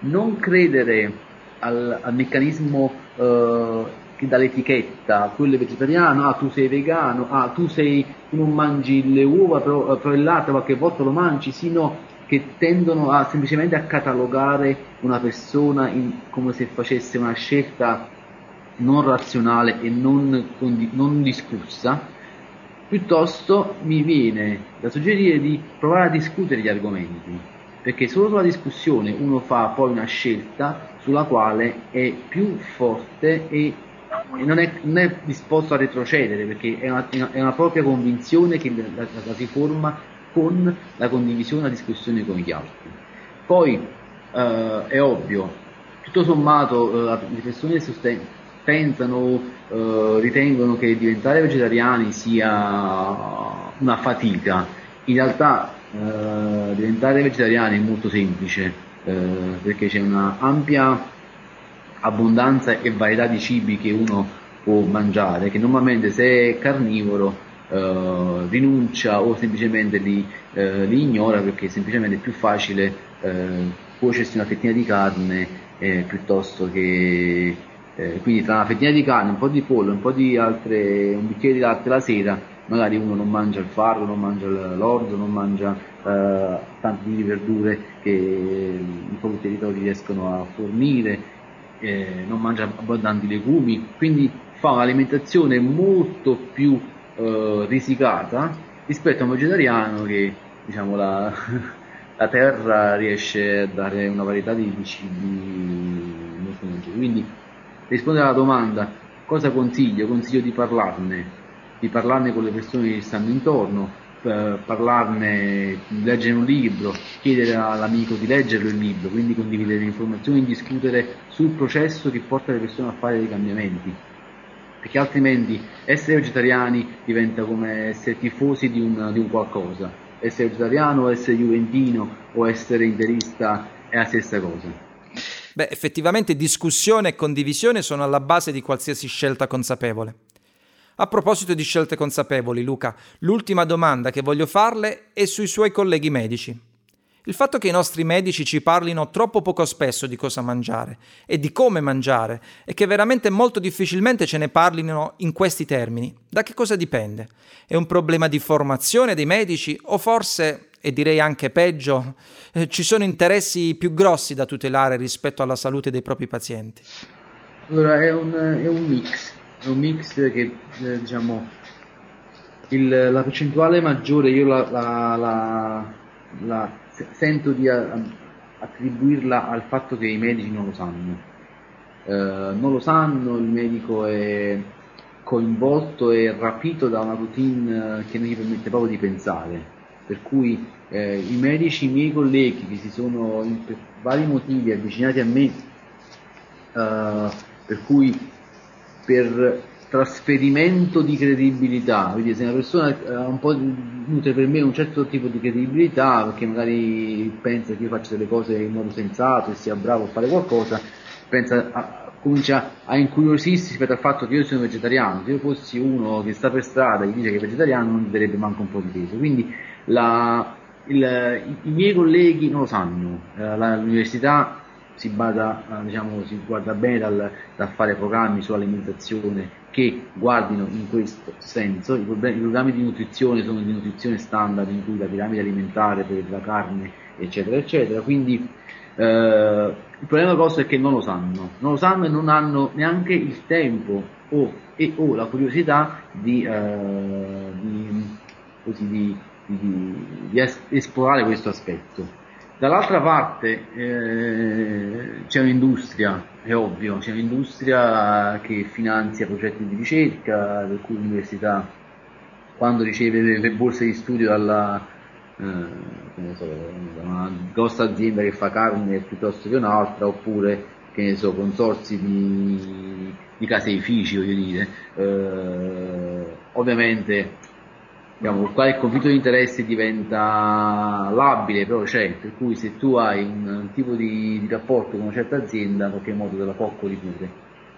[0.00, 1.12] non credere
[1.60, 3.86] al, al meccanismo che
[4.26, 9.60] dall'etichetta, quello è vegetariano, ah tu sei vegano, ah tu, sei, non mangi le uova,
[9.60, 14.76] però, però il latte qualche volta lo mangi, sino che tendono a, semplicemente a catalogare
[15.00, 18.08] una persona in, come se facesse una scelta
[18.76, 20.50] non razionale e non,
[20.92, 22.00] non discussa,
[22.88, 27.38] piuttosto mi viene da suggerire di provare a discutere gli argomenti,
[27.82, 33.74] perché solo sulla discussione uno fa poi una scelta sulla quale è più forte e
[34.36, 38.72] non è, non è disposto a retrocedere perché è una, è una propria convinzione che
[38.74, 39.98] la, la, la, si forma
[40.32, 42.90] con la condivisione e la discussione con gli altri.
[43.46, 43.80] Poi
[44.32, 45.52] eh, è ovvio,
[46.02, 48.20] tutto sommato eh, le persone sosten-
[48.62, 54.66] pensano, eh, ritengono che diventare vegetariani sia una fatica,
[55.04, 58.72] in realtà eh, diventare vegetariani è molto semplice
[59.04, 59.12] eh,
[59.62, 61.18] perché c'è una ampia
[62.00, 64.26] abbondanza e varietà di cibi che uno
[64.62, 71.40] può mangiare, che normalmente se è carnivoro eh, rinuncia o semplicemente li, eh, li, ignora
[71.40, 75.46] perché è semplicemente più facile eh, cuocersi una fettina di carne
[75.78, 77.56] eh, piuttosto che
[77.96, 81.14] eh, quindi tra una fettina di carne, un po' di pollo, un po' di altre,
[81.14, 85.16] un bicchiere di latte la sera, magari uno non mangia il farro, non mangia l'orzo,
[85.16, 91.38] non mangia eh, tanti di verdure che i propri territori riescono a fornire
[91.80, 96.80] eh, non mangia abbondanti legumi, quindi fa un'alimentazione molto più
[97.16, 98.54] eh, risicata
[98.86, 101.32] rispetto a un vegetariano che diciamo, la,
[102.16, 106.90] la, terra riesce a dare una varietà di, di cibi molto molto.
[106.90, 107.24] Quindi
[107.88, 108.90] rispondere alla domanda
[109.24, 110.06] cosa consiglio?
[110.06, 111.24] Consiglio di parlarne,
[111.78, 118.26] di parlarne con le persone che stanno intorno, parlarne, leggere un libro, chiedere all'amico di
[118.26, 122.94] leggerlo il libro, quindi condividere le informazioni, discutere sul processo che porta le persone a
[122.98, 123.92] fare dei cambiamenti.
[124.80, 129.92] Perché altrimenti essere vegetariani diventa come essere tifosi di un, di un qualcosa.
[130.20, 134.88] Essere vegetariano, essere juventino o essere interista è la stessa cosa.
[135.52, 140.14] Beh, effettivamente discussione e condivisione sono alla base di qualsiasi scelta consapevole.
[141.00, 146.10] A proposito di scelte consapevoli, Luca, l'ultima domanda che voglio farle è sui suoi colleghi
[146.10, 146.54] medici.
[147.24, 151.38] Il fatto che i nostri medici ci parlino troppo poco spesso di cosa mangiare e
[151.38, 156.42] di come mangiare e che veramente molto difficilmente ce ne parlino in questi termini, da
[156.42, 157.28] che cosa dipende?
[157.66, 162.14] È un problema di formazione dei medici o forse, e direi anche peggio,
[162.52, 166.82] eh, ci sono interessi più grossi da tutelare rispetto alla salute dei propri pazienti?
[167.68, 171.46] Allora è un, è un mix è un mix che eh, diciamo
[172.68, 175.92] il, la percentuale maggiore io la, la, la,
[176.46, 176.72] la
[177.12, 181.28] sento di attribuirla al fatto che i medici non lo sanno.
[182.04, 184.58] Eh, non lo sanno, il medico è
[185.22, 189.78] coinvolto e rapito da una routine che non gli permette proprio di pensare.
[190.06, 195.20] Per cui eh, i medici, i miei colleghi che si sono per vari motivi avvicinati
[195.20, 195.52] a me, eh,
[196.72, 198.18] per cui
[199.10, 204.72] per trasferimento di credibilità, quindi se una persona ha un po' nutre per me un
[204.72, 209.50] certo tipo di credibilità, perché magari pensa che io faccia delle cose in modo sensato
[209.50, 210.80] e sia bravo a fare qualcosa,
[211.72, 216.22] a, comincia a incuriosirsi rispetto al fatto che io sono vegetariano, se io fossi uno
[216.22, 218.80] che sta per strada e gli dice che è vegetariano non darebbe manco un po'
[218.80, 219.52] di peso, quindi
[219.86, 220.54] la,
[220.86, 224.59] il, i miei colleghi non lo sanno, eh, l'università
[225.00, 230.90] si, bada, eh, diciamo, si guarda bene dal, dal, fare programmi sull'alimentazione che guardino in
[230.90, 231.94] questo senso.
[231.94, 236.02] I, problemi, I, programmi di nutrizione sono di nutrizione standard in cui la piramide alimentare
[236.02, 238.02] per la carne, eccetera, eccetera.
[238.02, 238.46] Quindi
[238.96, 242.70] eh, il problema grosso è che non lo sanno, non lo sanno e non hanno
[242.74, 248.18] neanche il tempo o, e, o la curiosità di, eh, di,
[248.64, 252.19] così, di, di esplorare questo aspetto.
[252.60, 260.78] Dall'altra parte eh, c'è un'industria, è ovvio, c'è un'industria che finanzia progetti di ricerca, per
[260.82, 261.66] cui l'università
[262.58, 264.86] quando riceve le, borse di studio dalla,
[265.38, 266.44] eh, so,
[267.00, 273.14] una grossa azienda che fa carne piuttosto che un'altra, oppure che ne so, consorsi di,
[273.38, 277.30] di caseifici, voglio dire, eh, ovviamente
[278.20, 283.24] diciamo, qua il conflitto di interessi diventa labile, però c'è, per cui se tu hai
[283.24, 286.52] un, un tipo di, di, rapporto con una certa azienda, in qualche modo te la
[286.52, 287.30] coccoli pure.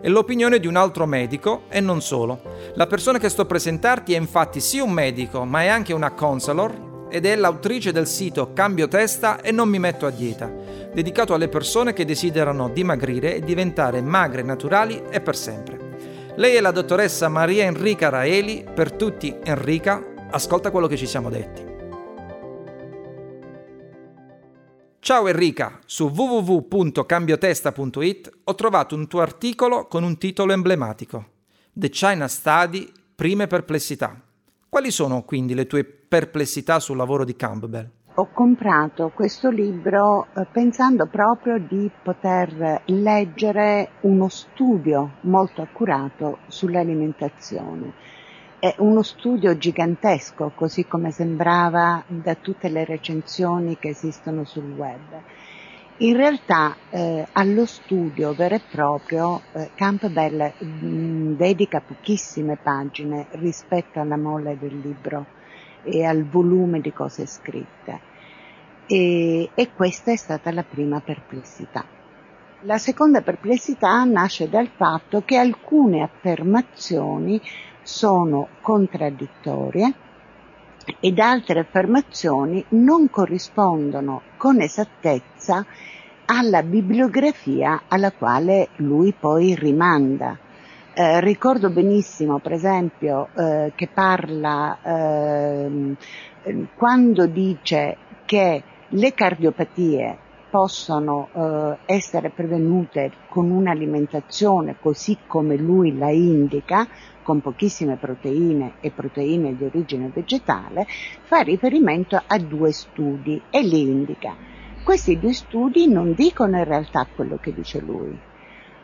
[0.00, 2.40] È l'opinione di un altro medico e non solo.
[2.74, 7.08] La persona che sto presentarti è infatti sì un medico, ma è anche una counselor
[7.10, 10.48] ed è l'autrice del sito Cambio Testa e non mi metto a dieta,
[10.94, 15.89] dedicato alle persone che desiderano dimagrire e diventare magre naturali e per sempre.
[16.36, 21.28] Lei è la dottoressa Maria Enrica Raeli, per tutti Enrica, ascolta quello che ci siamo
[21.28, 21.66] detti.
[25.00, 31.30] Ciao Enrica, su www.cambiotesta.it ho trovato un tuo articolo con un titolo emblematico.
[31.72, 34.22] The China Study, prime perplessità.
[34.68, 37.90] Quali sono quindi le tue perplessità sul lavoro di Campbell?
[38.14, 47.92] Ho comprato questo libro eh, pensando proprio di poter leggere uno studio molto accurato sull'alimentazione.
[48.58, 55.22] È uno studio gigantesco, così come sembrava da tutte le recensioni che esistono sul web.
[55.98, 64.00] In realtà eh, allo studio vero e proprio eh, Campbell mh, dedica pochissime pagine rispetto
[64.00, 65.38] alla mole del libro
[65.82, 68.00] e al volume di cose scritte.
[68.86, 71.84] E, e questa è stata la prima perplessità.
[72.62, 77.40] La seconda perplessità nasce dal fatto che alcune affermazioni
[77.82, 79.94] sono contraddittorie
[81.00, 85.64] ed altre affermazioni non corrispondono con esattezza
[86.26, 90.38] alla bibliografia alla quale lui poi rimanda.
[90.92, 95.96] Eh, ricordo benissimo, per esempio, eh, che parla eh,
[96.74, 100.18] quando dice che le cardiopatie
[100.50, 106.88] possono eh, essere prevenute con un'alimentazione così come lui la indica,
[107.22, 110.86] con pochissime proteine e proteine di origine vegetale,
[111.22, 114.34] fa riferimento a due studi e li indica.
[114.82, 118.28] Questi due studi non dicono in realtà quello che dice lui.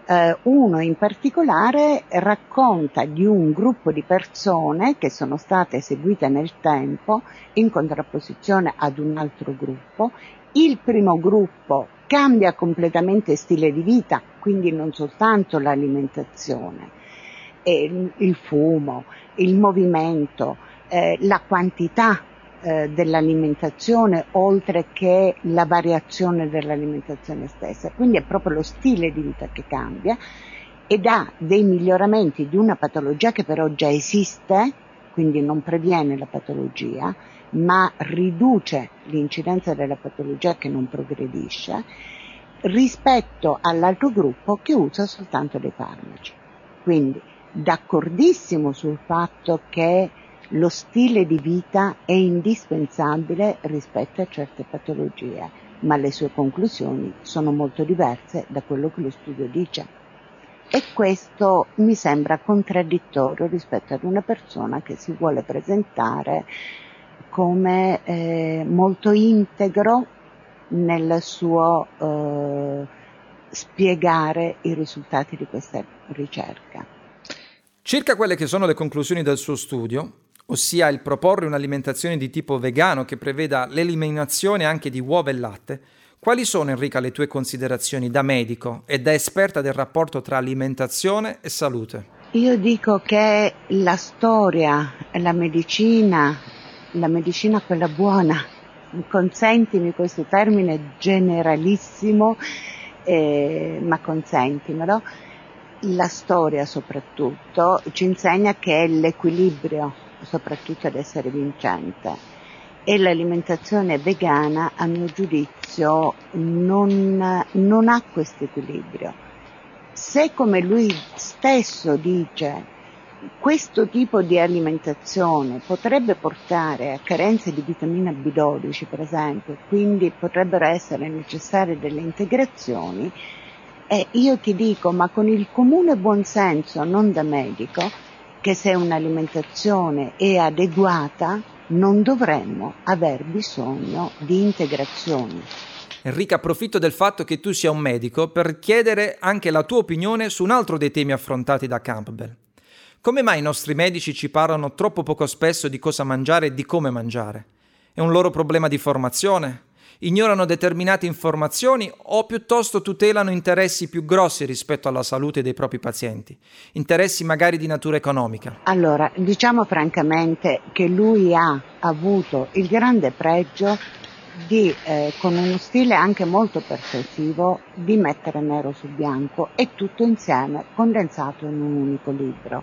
[0.09, 6.53] Uh, uno in particolare racconta di un gruppo di persone che sono state seguite nel
[6.61, 7.23] tempo
[7.55, 10.13] in contrapposizione ad un altro gruppo.
[10.53, 16.91] Il primo gruppo cambia completamente stile di vita, quindi non soltanto l'alimentazione,
[17.65, 22.23] il fumo, il movimento, eh, la quantità
[22.67, 27.93] eh, dell'alimentazione oltre che la variazione dell'alimentazione stessa.
[27.95, 30.17] Quindi è proprio lo stile di vita che cambia
[30.89, 34.73] ed ha dei miglioramenti di una patologia che però già esiste,
[35.13, 37.15] quindi non previene la patologia,
[37.51, 41.85] ma riduce l'incidenza della patologia che non progredisce
[42.63, 46.33] rispetto all'altro gruppo che usa soltanto dei farmaci.
[46.83, 47.21] Quindi
[47.53, 50.11] d'accordissimo sul fatto che
[50.51, 57.53] lo stile di vita è indispensabile rispetto a certe patologie, ma le sue conclusioni sono
[57.53, 60.05] molto diverse da quello che lo studio dice.
[60.69, 66.45] E questo mi sembra contraddittorio rispetto ad una persona che si vuole presentare
[67.29, 70.07] come eh, molto integro
[70.69, 72.87] nel suo eh,
[73.51, 76.85] spiegare i risultati di questa ricerca.
[77.83, 80.13] Circa quelle che sono le conclusioni del suo studio,
[80.47, 85.81] ossia il proporre un'alimentazione di tipo vegano che preveda l'eliminazione anche di uova e latte,
[86.19, 91.39] quali sono Enrica le tue considerazioni da medico e da esperta del rapporto tra alimentazione
[91.41, 92.15] e salute?
[92.33, 96.37] Io dico che la storia la medicina,
[96.93, 98.45] la medicina quella buona,
[99.09, 102.37] consentimi questo termine generalissimo,
[103.05, 105.03] eh, ma consentimelo,
[105.81, 112.35] la storia soprattutto ci insegna che l'equilibrio soprattutto ad essere vincente
[112.85, 119.13] e l'alimentazione vegana a mio giudizio non, non ha questo equilibrio.
[119.93, 122.75] Se come lui stesso dice
[123.41, 130.67] questo tipo di alimentazione potrebbe portare a carenze di vitamina B12 per esempio, quindi potrebbero
[130.67, 133.11] essere necessarie delle integrazioni,
[133.89, 137.89] e io ti dico, ma con il comune buonsenso, non da medico,
[138.47, 145.43] che se un'alimentazione è adeguata non dovremmo aver bisogno di integrazioni.
[146.03, 150.31] Enrica, approfitto del fatto che tu sia un medico per chiedere anche la tua opinione
[150.31, 152.37] su un altro dei temi affrontati da Campbell.
[153.01, 156.65] Come mai i nostri medici ci parlano troppo poco spesso di cosa mangiare e di
[156.65, 157.47] come mangiare?
[157.93, 159.66] È un loro problema di formazione?
[160.01, 166.37] Ignorano determinate informazioni o piuttosto tutelano interessi più grossi rispetto alla salute dei propri pazienti,
[166.73, 168.61] interessi magari di natura economica.
[168.65, 173.79] Allora, diciamo francamente che lui ha avuto il grande pregio
[174.47, 180.03] di, eh, con uno stile anche molto persuasivo, di mettere nero su bianco e tutto
[180.03, 182.63] insieme condensato in un unico libro.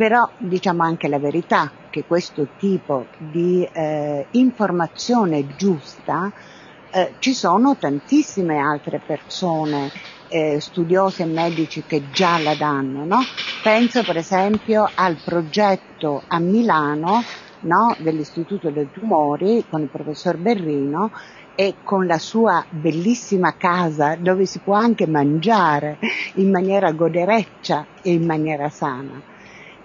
[0.00, 6.32] Però diciamo anche la verità che questo tipo di eh, informazione giusta
[6.90, 9.90] eh, ci sono tantissime altre persone
[10.30, 13.18] eh, studiosi e medici che già la danno, no?
[13.62, 17.22] Penso per esempio al progetto a Milano
[17.64, 17.94] no?
[17.98, 21.10] dell'Istituto dei Tumori con il professor Berrino
[21.54, 25.98] e con la sua bellissima casa dove si può anche mangiare
[26.36, 29.29] in maniera godereccia e in maniera sana.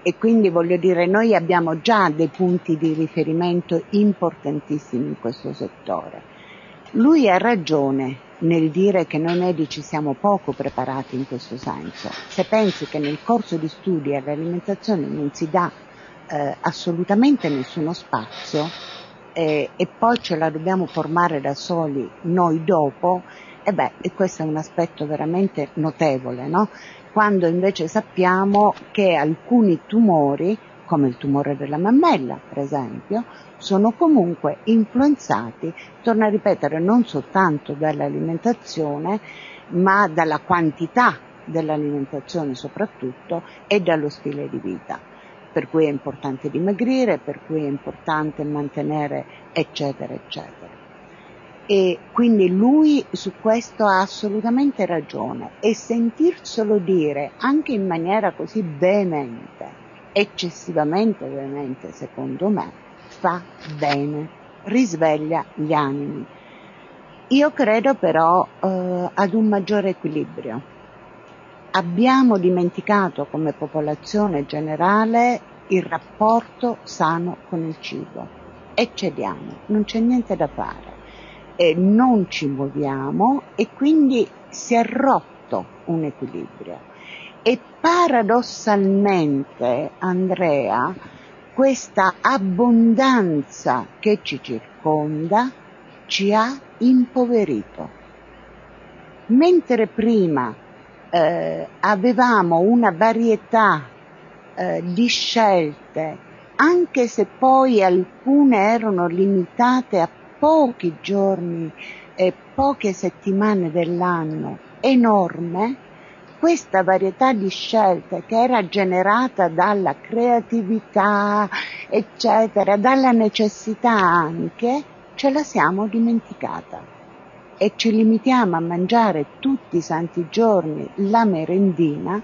[0.07, 6.21] E quindi voglio dire, noi abbiamo già dei punti di riferimento importantissimi in questo settore.
[6.91, 12.11] Lui ha ragione nel dire che noi medici siamo poco preparati in questo senso.
[12.27, 15.71] Se pensi che nel corso di studi all'alimentazione non si dà
[16.27, 18.69] eh, assolutamente nessuno spazio
[19.33, 23.23] eh, e poi ce la dobbiamo formare da soli noi dopo,
[23.63, 26.69] e beh, questo è un aspetto veramente notevole, no?
[27.15, 33.23] Quando invece sappiamo che alcuni tumori come il tumore della mammella, per esempio,
[33.57, 39.21] sono comunque influenzati, torno a ripetere, non soltanto dall'alimentazione,
[39.69, 44.99] ma dalla quantità dell'alimentazione soprattutto e dallo stile di vita.
[45.53, 50.74] Per cui è importante dimagrire, per cui è importante mantenere eccetera eccetera.
[51.67, 58.61] E quindi lui su questo ha assolutamente ragione e sentirselo dire anche in maniera così
[58.61, 59.71] veemente,
[60.13, 63.41] eccessivamente veemente secondo me, fa
[63.79, 64.29] bene,
[64.65, 66.23] risveglia gli animi.
[67.29, 70.61] Io credo però eh, ad un maggiore equilibrio.
[71.71, 78.27] Abbiamo dimenticato come popolazione generale il rapporto sano con il cibo
[78.75, 80.94] e cediamo, non c'è niente da fare
[81.55, 86.91] eh, non ci muoviamo e quindi si è rotto un equilibrio.
[87.41, 90.93] E paradossalmente, Andrea,
[91.53, 95.49] questa abbondanza che ci circonda
[96.07, 98.03] ci ha impoverito.
[99.27, 100.53] Mentre prima
[101.09, 103.87] eh, avevamo una varietà
[104.55, 106.17] eh, di scelte,
[106.55, 110.09] anche se poi alcune erano limitate a
[110.45, 111.71] pochi giorni
[112.13, 115.75] e poche settimane dell'anno enorme,
[116.37, 121.49] questa varietà di scelte che era generata dalla creatività,
[121.89, 124.83] eccetera, dalla necessità anche,
[125.15, 126.79] ce la siamo dimenticata.
[127.57, 132.21] E ci limitiamo a mangiare tutti i santi giorni la merendina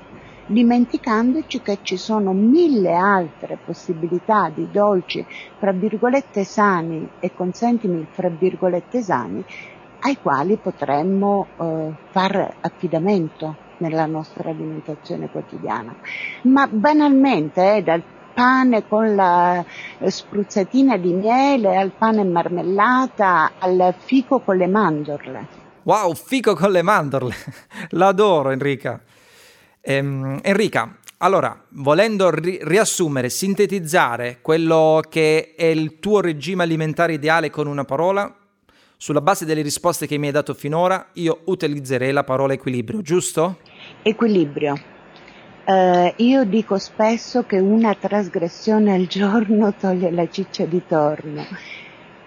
[0.51, 5.25] dimenticandoci che ci sono mille altre possibilità di dolci,
[5.57, 9.43] fra virgolette sani e consentimi fra virgolette sani,
[10.01, 15.95] ai quali potremmo eh, fare affidamento nella nostra alimentazione quotidiana.
[16.43, 19.63] Ma banalmente, eh, dal pane con la
[20.03, 25.47] spruzzatina di miele al pane marmellata al fico con le mandorle.
[25.83, 27.35] Wow, fico con le mandorle!
[27.91, 29.01] L'adoro Enrica.
[29.81, 37.49] Ehm, Enrica, allora, volendo ri- riassumere, sintetizzare quello che è il tuo regime alimentare ideale
[37.49, 38.33] con una parola,
[38.97, 43.57] sulla base delle risposte che mi hai dato finora, io utilizzerei la parola equilibrio, giusto?
[44.03, 44.79] Equilibrio.
[45.63, 51.45] Uh, io dico spesso che una trasgressione al giorno toglie la ciccia di torno,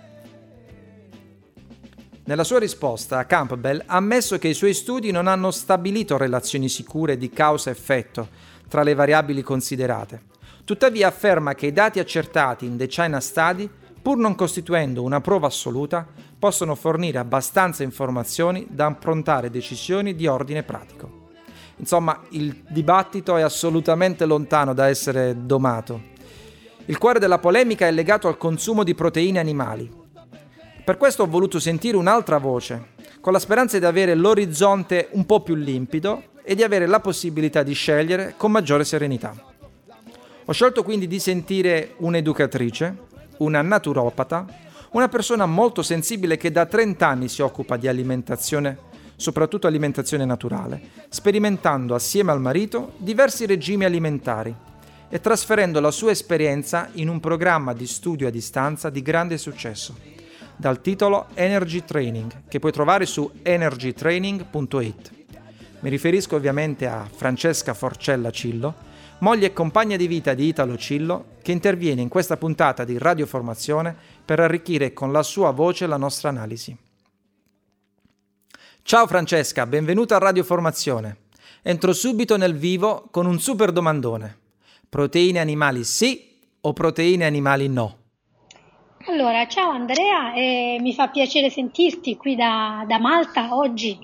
[2.26, 7.18] Nella sua risposta, Campbell ha ammesso che i suoi studi non hanno stabilito relazioni sicure
[7.18, 8.28] di causa-effetto
[8.66, 10.22] tra le variabili considerate.
[10.64, 13.68] Tuttavia afferma che i dati accertati in The China Study,
[14.00, 16.06] pur non costituendo una prova assoluta,
[16.38, 21.28] possono fornire abbastanza informazioni da approntare decisioni di ordine pratico.
[21.76, 26.12] Insomma, il dibattito è assolutamente lontano da essere domato.
[26.86, 30.02] Il cuore della polemica è legato al consumo di proteine animali,
[30.84, 32.88] per questo ho voluto sentire un'altra voce,
[33.22, 37.62] con la speranza di avere l'orizzonte un po' più limpido e di avere la possibilità
[37.62, 39.34] di scegliere con maggiore serenità.
[40.44, 42.96] Ho scelto quindi di sentire un'educatrice,
[43.38, 44.44] una naturopata,
[44.90, 48.76] una persona molto sensibile che da 30 anni si occupa di alimentazione,
[49.16, 54.54] soprattutto alimentazione naturale, sperimentando assieme al marito diversi regimi alimentari
[55.08, 60.23] e trasferendo la sua esperienza in un programma di studio a distanza di grande successo
[60.56, 65.12] dal titolo Energy Training, che puoi trovare su energytraining.it.
[65.80, 68.74] Mi riferisco ovviamente a Francesca Forcella Cillo,
[69.18, 73.94] moglie e compagna di vita di Italo Cillo, che interviene in questa puntata di Radioformazione
[74.24, 76.76] per arricchire con la sua voce la nostra analisi.
[78.82, 81.16] Ciao Francesca, benvenuta a Radioformazione.
[81.62, 84.38] Entro subito nel vivo con un super domandone.
[84.88, 88.03] Proteine animali sì o proteine animali no?
[89.06, 93.98] Allora, ciao Andrea, eh, mi fa piacere sentirti qui da, da Malta oggi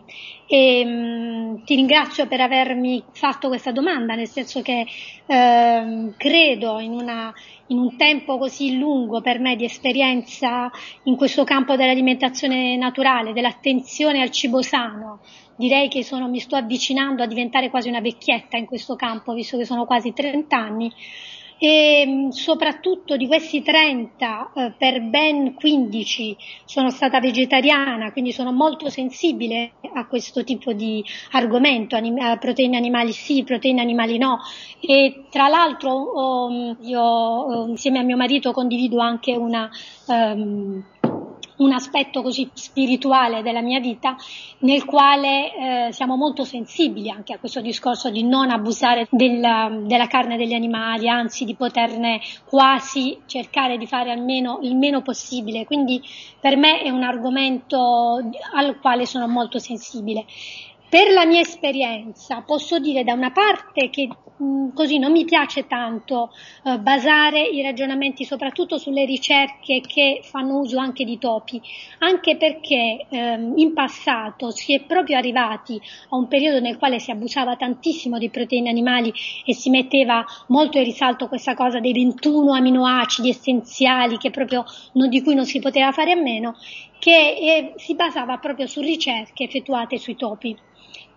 [0.47, 4.87] e mh, mm, ti ringrazio per avermi fatto questa domanda, nel senso che
[5.25, 7.33] eh, credo in, una,
[7.69, 10.71] in un tempo così lungo per me di esperienza
[11.05, 15.21] in questo campo dell'alimentazione naturale, dell'attenzione al cibo sano,
[15.57, 19.57] direi che sono, mi sto avvicinando a diventare quasi una vecchietta in questo campo, visto
[19.57, 20.93] che sono quasi 30 anni
[21.63, 26.35] e mm, soprattutto di questi 30 eh, per ben 15
[26.65, 33.13] sono stata vegetariana, quindi sono molto sensibile a questo tipo di argomento, anim- proteine animali
[33.13, 34.39] sì, proteine animali no.
[34.81, 39.69] E tra l'altro oh, io insieme a mio marito condivido anche una
[40.07, 40.83] um,
[41.61, 44.17] un aspetto così spirituale della mia vita
[44.61, 50.07] nel quale eh, siamo molto sensibili anche a questo discorso di non abusare della, della
[50.07, 55.65] carne degli animali, anzi di poterne quasi cercare di fare almeno il meno possibile.
[55.65, 56.03] Quindi
[56.39, 58.19] per me è un argomento
[58.55, 60.25] al quale sono molto sensibile.
[60.91, 65.25] Per la mia esperienza posso dire da una parte che mh, mm, così non mi
[65.25, 66.33] piace tanto
[66.65, 71.63] eh, basare i ragionamenti soprattutto sulle ricerche che fanno uso anche di topi,
[72.01, 77.13] anche perché ehm, in passato si è proprio arrivati a un periodo nel quale si
[77.13, 79.13] abusava tantissimo di proteine animali
[79.45, 84.65] e si metteva molto in risalto questa cosa dei 21 aminoacidi essenziali proprio
[84.95, 86.57] non, di cui non si poteva fare a meno
[86.99, 90.57] che eh, si basava proprio su ricerche effettuate sui topi.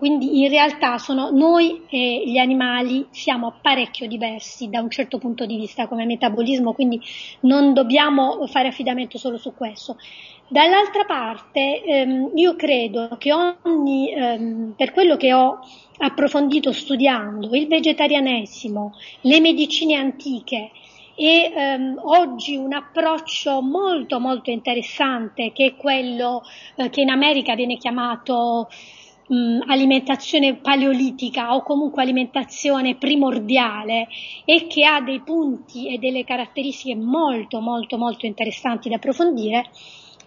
[0.03, 5.45] Quindi in realtà sono noi e gli animali siamo parecchio diversi da un certo punto
[5.45, 6.99] di vista come metabolismo, quindi
[7.43, 9.95] non dobbiamo fare affidamento solo su questo.
[10.49, 15.59] Dall'altra parte ehm, io credo che ogni, ehm, per quello che ho
[15.99, 20.71] approfondito studiando il vegetarianesimo, le medicine antiche
[21.15, 26.43] e ehm, oggi un approccio molto molto interessante che è quello
[26.75, 28.67] eh, che in America viene chiamato
[29.27, 34.07] mh, alimentazione paleolitica o comunque alimentazione primordiale
[34.45, 39.69] e che ha dei punti e delle caratteristiche molto molto molto interessanti da approfondire,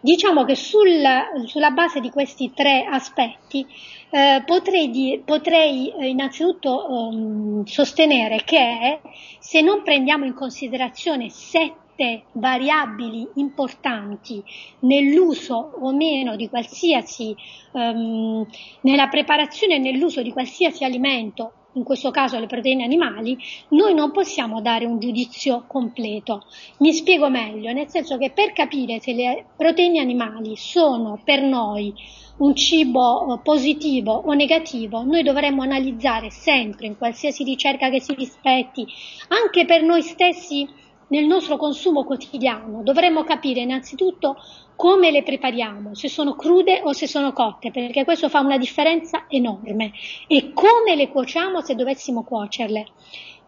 [0.01, 1.03] diciamo che sul,
[1.47, 3.67] sulla base di questi tre aspetti
[4.11, 9.01] eh, potrei, di, potrei eh, innanzitutto um, sostenere che
[9.39, 11.86] se non prendiamo in considerazione sette
[12.33, 14.43] variabili importanti
[14.81, 17.35] nell'uso o meno di qualsiasi,
[17.73, 18.47] um,
[18.83, 23.37] nella preparazione e nell'uso di qualsiasi alimento in questo caso le proteine animali,
[23.69, 26.45] noi non possiamo dare un giudizio completo.
[26.79, 31.93] Mi spiego meglio, nel senso che per capire se le proteine animali sono per noi
[32.39, 38.15] un cibo eh, positivo o negativo, noi dovremmo analizzare sempre in qualsiasi ricerca che si
[38.15, 38.87] rispetti,
[39.29, 40.67] anche per noi stessi
[41.09, 44.37] nel nostro consumo quotidiano, dovremmo capire innanzitutto
[44.75, 49.25] come le prepariamo, se sono crude o se sono cotte, perché questo fa una differenza
[49.29, 49.93] enorme,
[50.27, 52.87] e come le cuociamo se dovessimo cuocerle,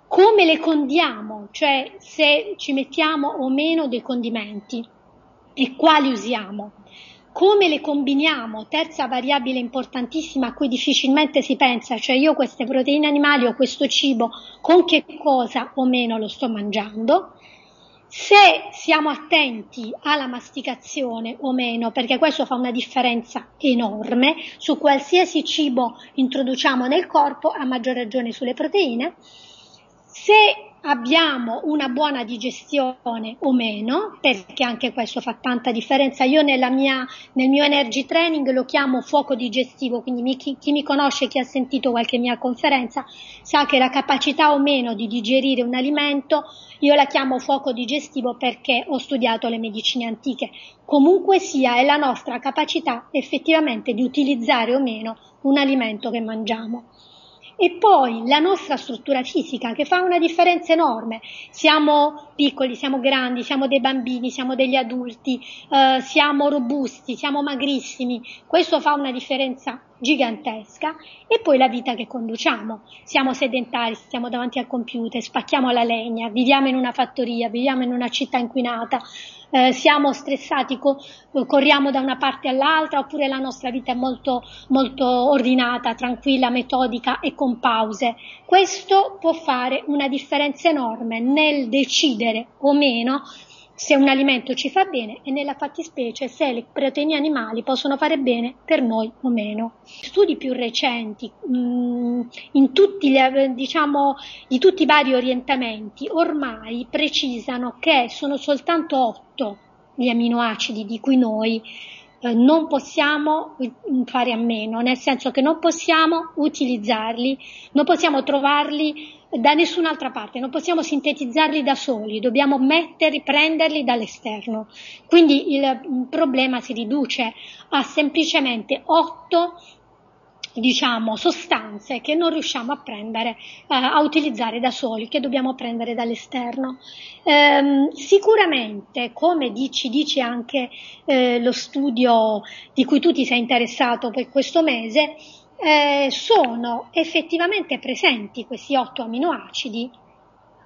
[0.07, 4.87] come le condiamo, cioè se ci mettiamo o meno dei condimenti.
[5.53, 6.73] E quali usiamo?
[7.33, 13.07] Come le combiniamo, terza variabile importantissima a cui difficilmente si pensa, cioè io queste proteine
[13.07, 14.31] animali o questo cibo
[14.61, 17.35] con che cosa o meno lo sto mangiando,
[18.09, 24.37] se siamo attenti alla masticazione o meno, perché questo fa una differenza enorme.
[24.57, 29.15] Su qualsiasi cibo introduciamo nel corpo, a maggior ragione sulle proteine,
[30.07, 36.24] se abbiamo una buona digestione o meno, perché anche questo fa tanta differenza.
[36.24, 40.83] Io mia, nel mio energy training lo chiamo fuoco digestivo, quindi mi, chi, chi mi
[40.83, 43.05] conosce, chi ha sentito qualche mia conferenza,
[43.43, 46.45] sa che la capacità o meno di digerire un alimento,
[46.81, 50.51] io la chiamo fuoco digestivo perché ho studiato le medicine antiche.
[50.85, 56.85] Comunque sia, è la nostra capacità effettivamente di utilizzare o meno un alimento che mangiamo
[57.61, 61.21] e poi la nostra struttura fisica che fa una differenza enorme.
[61.51, 68.23] Siamo piccoli, siamo grandi, siamo dei bambini, siamo degli adulti, eh, siamo robusti, siamo magrissimi,
[68.47, 70.95] questo fa una differenza gigantesca
[71.27, 72.83] e poi la vita che conduciamo.
[73.03, 77.93] Siamo sedentari, stiamo davanti al computer, spacchiamo la legna, viviamo in una fattoria, viviamo in
[77.93, 79.01] una città inquinata,
[79.51, 80.99] eh, siamo stressati, co-
[81.47, 87.21] corriamo da una parte all'altra oppure la nostra vita è molto, molto ordinata, tranquilla, metodica
[87.21, 88.17] e con pause.
[88.45, 93.23] Questo può fare una differenza enorme nel decidere o meno
[93.79, 98.18] se un alimento ci fa bene e nella fattispecie se le proteine animali possono fare
[98.18, 99.74] bene per noi o meno.
[99.85, 102.22] Studi più recenti mh,
[102.59, 103.18] mm, tutti gli,
[103.55, 104.16] diciamo,
[104.49, 109.59] di tutti i vari orientamenti ormai precisano che sono soltanto otto
[109.95, 111.62] gli aminoacidi di cui noi
[112.21, 113.57] eh, non possiamo
[114.05, 117.39] fare a meno, nel senso che non possiamo utilizzarli,
[117.73, 124.69] non possiamo trovarli da nessun'altra parte, non possiamo sintetizzarli da soli, dobbiamo metterli, prenderli dall'esterno.
[125.07, 127.35] Quindi il problema si riduce
[127.69, 129.61] a semplicemente otto
[130.61, 135.95] diciamo, sostanze che non riusciamo a prendere, eh, a utilizzare da soli, che dobbiamo prendere
[135.95, 136.79] dall'esterno.
[137.25, 140.71] Ehm, sicuramente, come ci dice anche
[141.05, 142.43] eh, lo studio
[142.75, 145.17] di cui tu ti sei interessato per questo mese,
[145.61, 149.91] eh, sono effettivamente presenti questi otto aminoacidi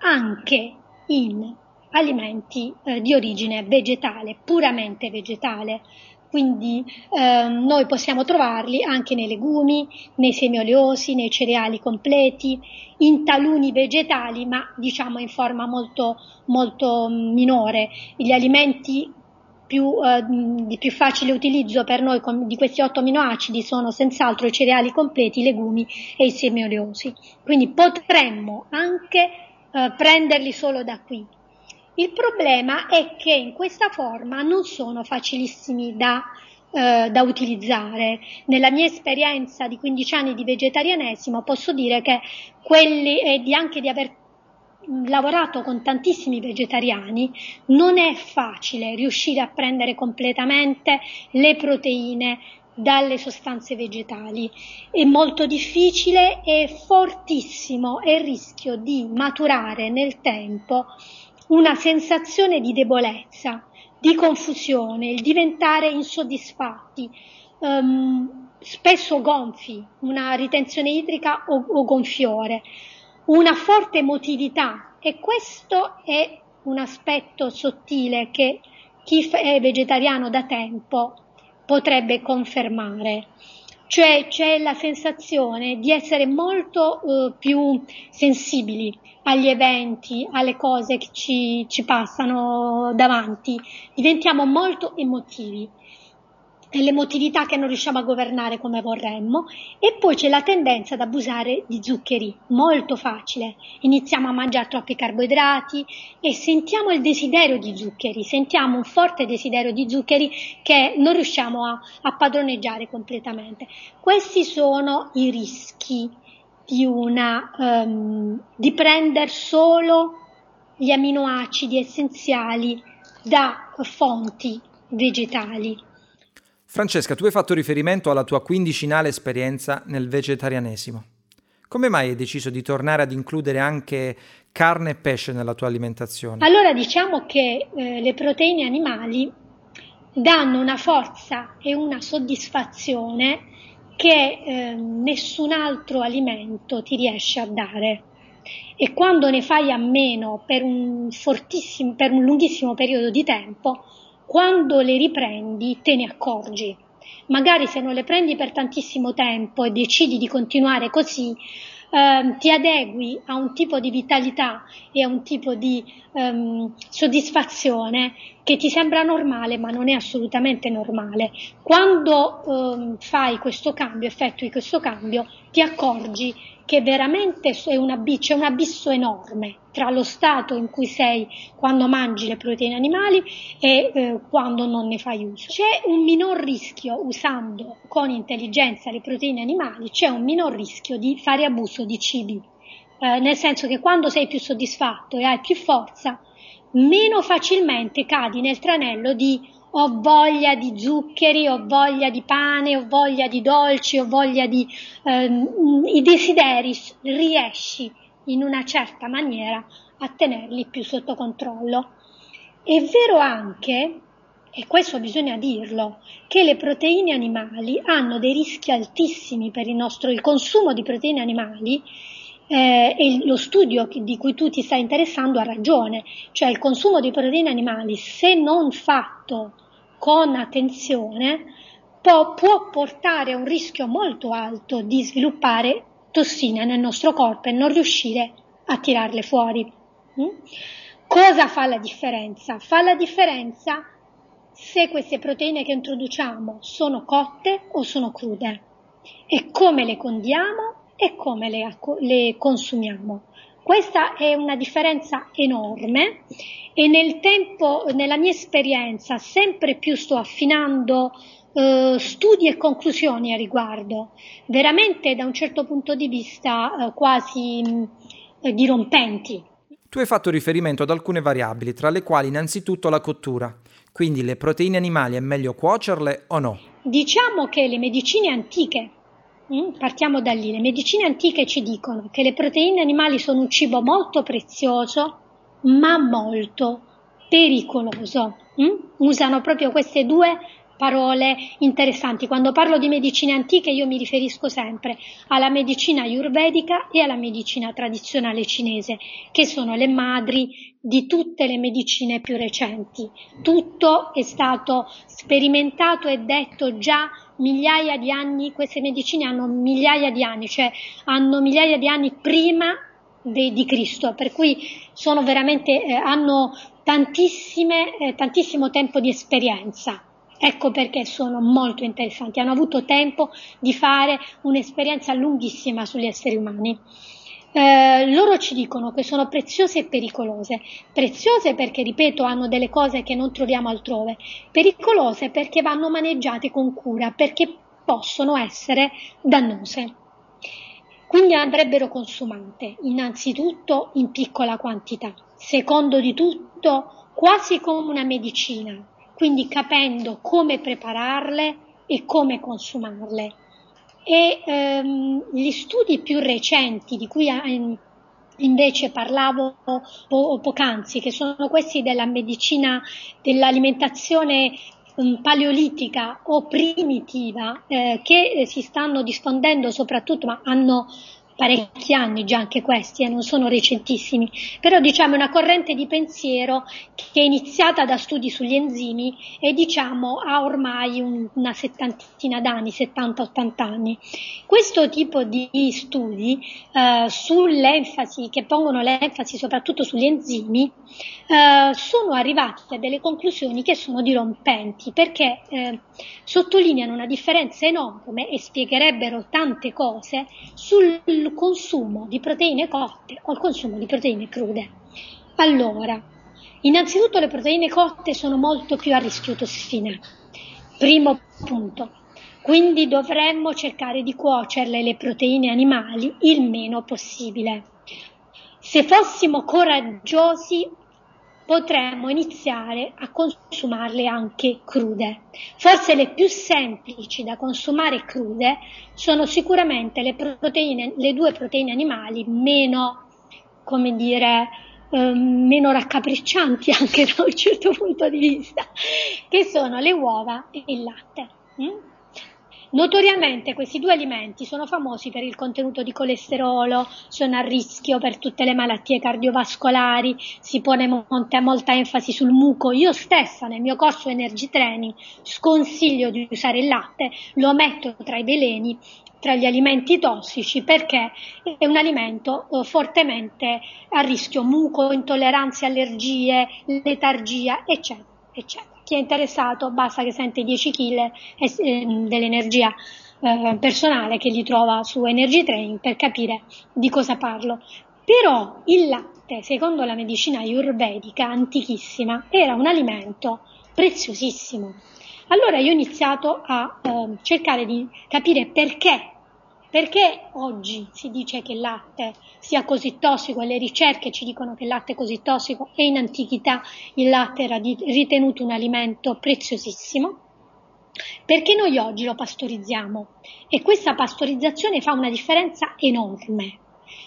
[0.01, 0.75] anche
[1.07, 1.55] in
[1.93, 5.83] alimenti eh, di origine vegetale, puramente vegetale.
[6.33, 12.59] Quindi eh, noi possiamo trovarli anche nei legumi, nei semi oleosi, nei cereali completi,
[13.01, 16.17] in taluni vegetali, ma diciamo in forma molto,
[16.47, 17.91] molto minore.
[18.17, 19.13] Gli alimenti
[19.67, 24.53] più, eh, di più facile utilizzo per noi di questi otto aminoacidi sono senz'altro i
[24.53, 27.13] cereali completi, i legumi e i semi oleosi.
[27.43, 29.29] Quindi potremmo anche
[29.71, 31.27] eh, prenderli solo da qui.
[31.95, 36.23] Il problema è che in questa forma non sono facilissimi da,
[36.71, 38.19] eh, da utilizzare.
[38.47, 42.21] Nella mia esperienza di 15 anni di vegetarianesimo posso dire che
[42.63, 44.21] quelli e di anche di aver
[45.05, 47.31] lavorato con tantissimi vegetariani,
[47.67, 50.99] non è facile riuscire a prendere completamente
[51.33, 52.39] le proteine
[52.75, 54.51] dalle sostanze vegetali.
[54.91, 60.87] È molto difficile e fortissimo è il rischio di maturare nel tempo
[61.53, 63.63] una sensazione di debolezza,
[63.99, 67.09] di confusione, il diventare insoddisfatti,
[67.59, 72.63] um, spesso gonfi, una ritenzione idrica o, o gonfiore,
[73.27, 78.61] una forte emotività e questo è un aspetto sottile che
[79.05, 81.15] chi è vegetariano da tempo
[81.67, 83.27] potrebbe confermare.
[83.95, 87.79] Cioè c'è la sensazione di essere molto eh, più
[88.09, 93.61] sensibili agli eventi, alle cose che ci, ci passano davanti,
[93.95, 95.69] diventiamo molto emotivi
[96.81, 99.47] l'emotività che non riusciamo a governare come vorremmo
[99.79, 103.57] e poi c'è la tendenza ad abusare di zuccheri, molto facile.
[103.81, 105.85] Iniziamo a mangiare troppi carboidrati
[106.21, 110.31] e sentiamo il desiderio di zuccheri, sentiamo un forte desiderio di zuccheri
[110.63, 113.67] che non riusciamo a, a padroneggiare completamente.
[114.01, 116.09] Questi sono i rischi
[116.65, 120.19] di, una, um, di prendere solo
[120.77, 122.83] gli aminoacidi essenziali
[123.23, 125.91] da fonti vegetali.
[126.73, 131.05] Francesca, tu hai fatto riferimento alla tua quindicinale esperienza nel vegetarianesimo.
[131.69, 134.17] Come mai hai deciso di tornare ad includere anche
[134.53, 136.43] carne e pesce nella tua alimentazione?
[136.43, 139.31] Allora diciamo che eh, le proteine animali
[140.15, 143.41] danno una forza e una soddisfazione
[143.95, 148.03] che eh, nessun altro alimento ti riesce a dare.
[148.77, 151.11] E quando ne fai a meno per un,
[151.95, 153.85] per un lunghissimo periodo di tempo,
[154.33, 156.75] quando le riprendi te ne accorgi.
[157.27, 161.37] Magari se non le prendi per tantissimo tempo e decidi di continuare così,
[161.91, 168.15] ehm, ti adegui a un tipo di vitalità e a un tipo di ehm, soddisfazione
[168.43, 171.31] che ti sembra normale ma non è assolutamente normale.
[171.63, 178.35] Quando ehm, fai questo cambio, effettui questo cambio, ti accorgi che veramente è un c'è
[178.35, 183.23] un abisso enorme tra lo stato in cui sei quando mangi le proteine animali
[183.59, 185.47] e eh, quando non ne fai uso.
[185.49, 191.19] C'è un minor rischio usando con intelligenza le proteine animali, c'è un minor rischio di
[191.19, 192.41] fare abuso di cibi,
[192.99, 196.21] eh, nel senso che quando sei più soddisfatto e hai più forza,
[196.73, 199.41] meno facilmente cadi nel tranello di
[199.75, 204.67] ho voglia di zuccheri, ho voglia di pane, ho voglia di dolci, ho voglia di
[205.05, 207.91] ehm, i desideri, riesci
[208.27, 209.65] in una certa maniera
[209.99, 211.91] a tenerli più sotto controllo.
[212.63, 214.01] È vero anche,
[214.51, 215.99] e questo bisogna dirlo,
[216.29, 221.21] che le proteine animali hanno dei rischi altissimi per il nostro il consumo di proteine
[221.21, 221.83] animali
[222.53, 227.01] eh, e lo studio di cui tu ti stai interessando ha ragione, cioè il consumo
[227.01, 229.53] di proteine animali se non fatto
[229.99, 231.45] con attenzione
[232.03, 237.53] può, può portare a un rischio molto alto di sviluppare tossine nel nostro corpo e
[237.53, 238.35] non riuscire
[238.67, 239.73] a tirarle fuori.
[240.21, 240.29] Mm?
[241.07, 242.59] Cosa fa la differenza?
[242.59, 243.83] Fa la differenza
[244.53, 248.61] se queste proteine che introduciamo sono cotte o sono crude
[249.27, 253.23] e come le condiamo e come le, le consumiamo.
[253.61, 256.23] Questa è una differenza enorme
[256.75, 261.11] e nel tempo, nella mia esperienza, sempre più sto affinando
[261.55, 264.13] eh, studi e conclusioni a riguardo,
[264.47, 267.89] veramente da un certo punto di vista eh, quasi mh,
[268.43, 269.43] eh, dirompenti.
[269.89, 273.55] Tu hai fatto riferimento ad alcune variabili, tra le quali innanzitutto la cottura.
[273.93, 276.59] Quindi le proteine animali è meglio cuocerle o no?
[276.83, 278.91] Diciamo che le medicine antiche,
[279.79, 283.83] partiamo da lì, le medicine antiche ci dicono che le proteine animali sono un cibo
[283.83, 285.19] molto prezioso,
[285.63, 286.81] ma molto
[287.29, 288.37] pericoloso.
[288.57, 289.05] Mh?
[289.05, 290.39] Usano proprio queste due
[290.83, 292.27] parole interessanti.
[292.27, 294.99] Quando parlo di medicine antiche io mi riferisco sempre
[295.29, 298.99] alla medicina ayurvedica e alla medicina tradizionale cinese,
[299.31, 303.09] che sono le madri di tutte le medicine più recenti.
[303.43, 307.09] Tutto è stato sperimentato e detto già
[307.43, 310.71] migliaia di anni, queste medicine hanno migliaia di anni, cioè
[311.05, 312.75] hanno migliaia di anni prima
[313.21, 314.57] de, di Cristo, per cui
[314.93, 320.03] sono veramente, eh, hanno tantissime, eh, tantissimo tempo di esperienza.
[320.39, 326.77] Ecco perché sono molto interessanti, hanno avuto tempo di fare un'esperienza lunghissima sugli esseri umani.
[327.55, 330.61] Eh, loro ci dicono che sono preziose e pericolose.
[330.93, 334.17] Preziose perché, ripeto, hanno delle cose che non troviamo altrove.
[334.51, 337.55] Pericolose perché vanno maneggiate con cura, perché
[337.85, 339.95] possono essere dannose.
[341.07, 348.83] Quindi andrebbero consumate innanzitutto in piccola quantità, secondo di tutto quasi come una medicina,
[349.15, 353.35] quindi capendo come prepararle e come consumarle.
[354.05, 357.29] E ehm, gli studi più recenti di cui
[358.39, 359.57] invece parlavo
[360.09, 362.83] po- poc'anzi, che sono questi della medicina
[363.23, 364.53] dell'alimentazione
[365.23, 370.87] paleolitica o primitiva, eh, che si stanno diffondendo soprattutto, ma hanno
[371.43, 375.89] parecchi anni già anche questi, eh, non sono recentissimi, però diciamo è una corrente di
[375.89, 376.63] pensiero
[376.95, 382.71] che è iniziata da studi sugli enzimi e diciamo ha ormai un, una settantina d'anni,
[382.71, 383.99] 70-80 anni.
[384.47, 386.39] Questo tipo di studi
[386.73, 390.71] eh, sull'enfasi, che pongono l'enfasi soprattutto sugli enzimi,
[391.27, 395.81] eh, sono arrivati a delle conclusioni che sono dirompenti perché eh,
[396.23, 401.01] sottolineano una differenza enorme e spiegherebbero tante cose sul
[401.35, 404.71] consumo di proteine cotte o il consumo di proteine crude.
[405.37, 406.01] Allora,
[406.63, 410.01] innanzitutto le proteine cotte sono molto più a rischio tossine.
[410.79, 411.91] Primo punto.
[412.43, 417.65] Quindi dovremmo cercare di cuocerle le proteine animali il meno possibile.
[418.61, 420.69] Se fossimo coraggiosi
[421.45, 425.23] potremmo iniziare a consumarle anche crude.
[425.57, 428.59] Forse le più semplici da consumare crude
[428.95, 433.09] sono sicuramente le, proteine, le due proteine animali meno,
[433.65, 434.49] come dire,
[434.91, 438.67] eh, meno raccapriccianti anche da un certo punto di vista,
[439.29, 441.29] che sono le uova e il latte.
[441.61, 441.92] Mm?
[442.73, 448.17] Notoriamente questi due alimenti sono famosi per il contenuto di colesterolo, sono a rischio per
[448.17, 452.73] tutte le malattie cardiovascolari, si pone molta, molta enfasi sul muco.
[452.73, 458.17] Io stessa nel mio corso Energy Training sconsiglio di usare il latte, lo metto tra
[458.17, 458.79] i veleni
[459.21, 461.13] tra gli alimenti tossici perché
[461.57, 466.49] è un alimento eh, fortemente a rischio muco, intolleranze, allergie,
[466.83, 472.75] letargia, eccetera, eccetera chi è interessato basta che sente 10 kg ehm, dell'energia
[473.21, 476.43] eh, personale che gli trova su Energy Training per capire
[476.75, 477.59] di cosa parlo.
[478.05, 483.41] Però il latte, secondo la medicina ayurvedica antichissima, era un alimento
[483.75, 484.75] preziosissimo.
[485.29, 489.12] Allora io ho iniziato a eh, cercare di capire perché
[489.73, 494.55] perché oggi si dice che il latte sia così tossico e le ricerche ci dicono
[494.55, 496.61] che il latte è così tossico e in antichità
[496.97, 500.19] il latte era ritenuto un alimento preziosissimo?
[501.25, 503.07] Perché noi oggi lo pastorizziamo
[503.49, 506.59] e questa pastorizzazione fa una differenza enorme.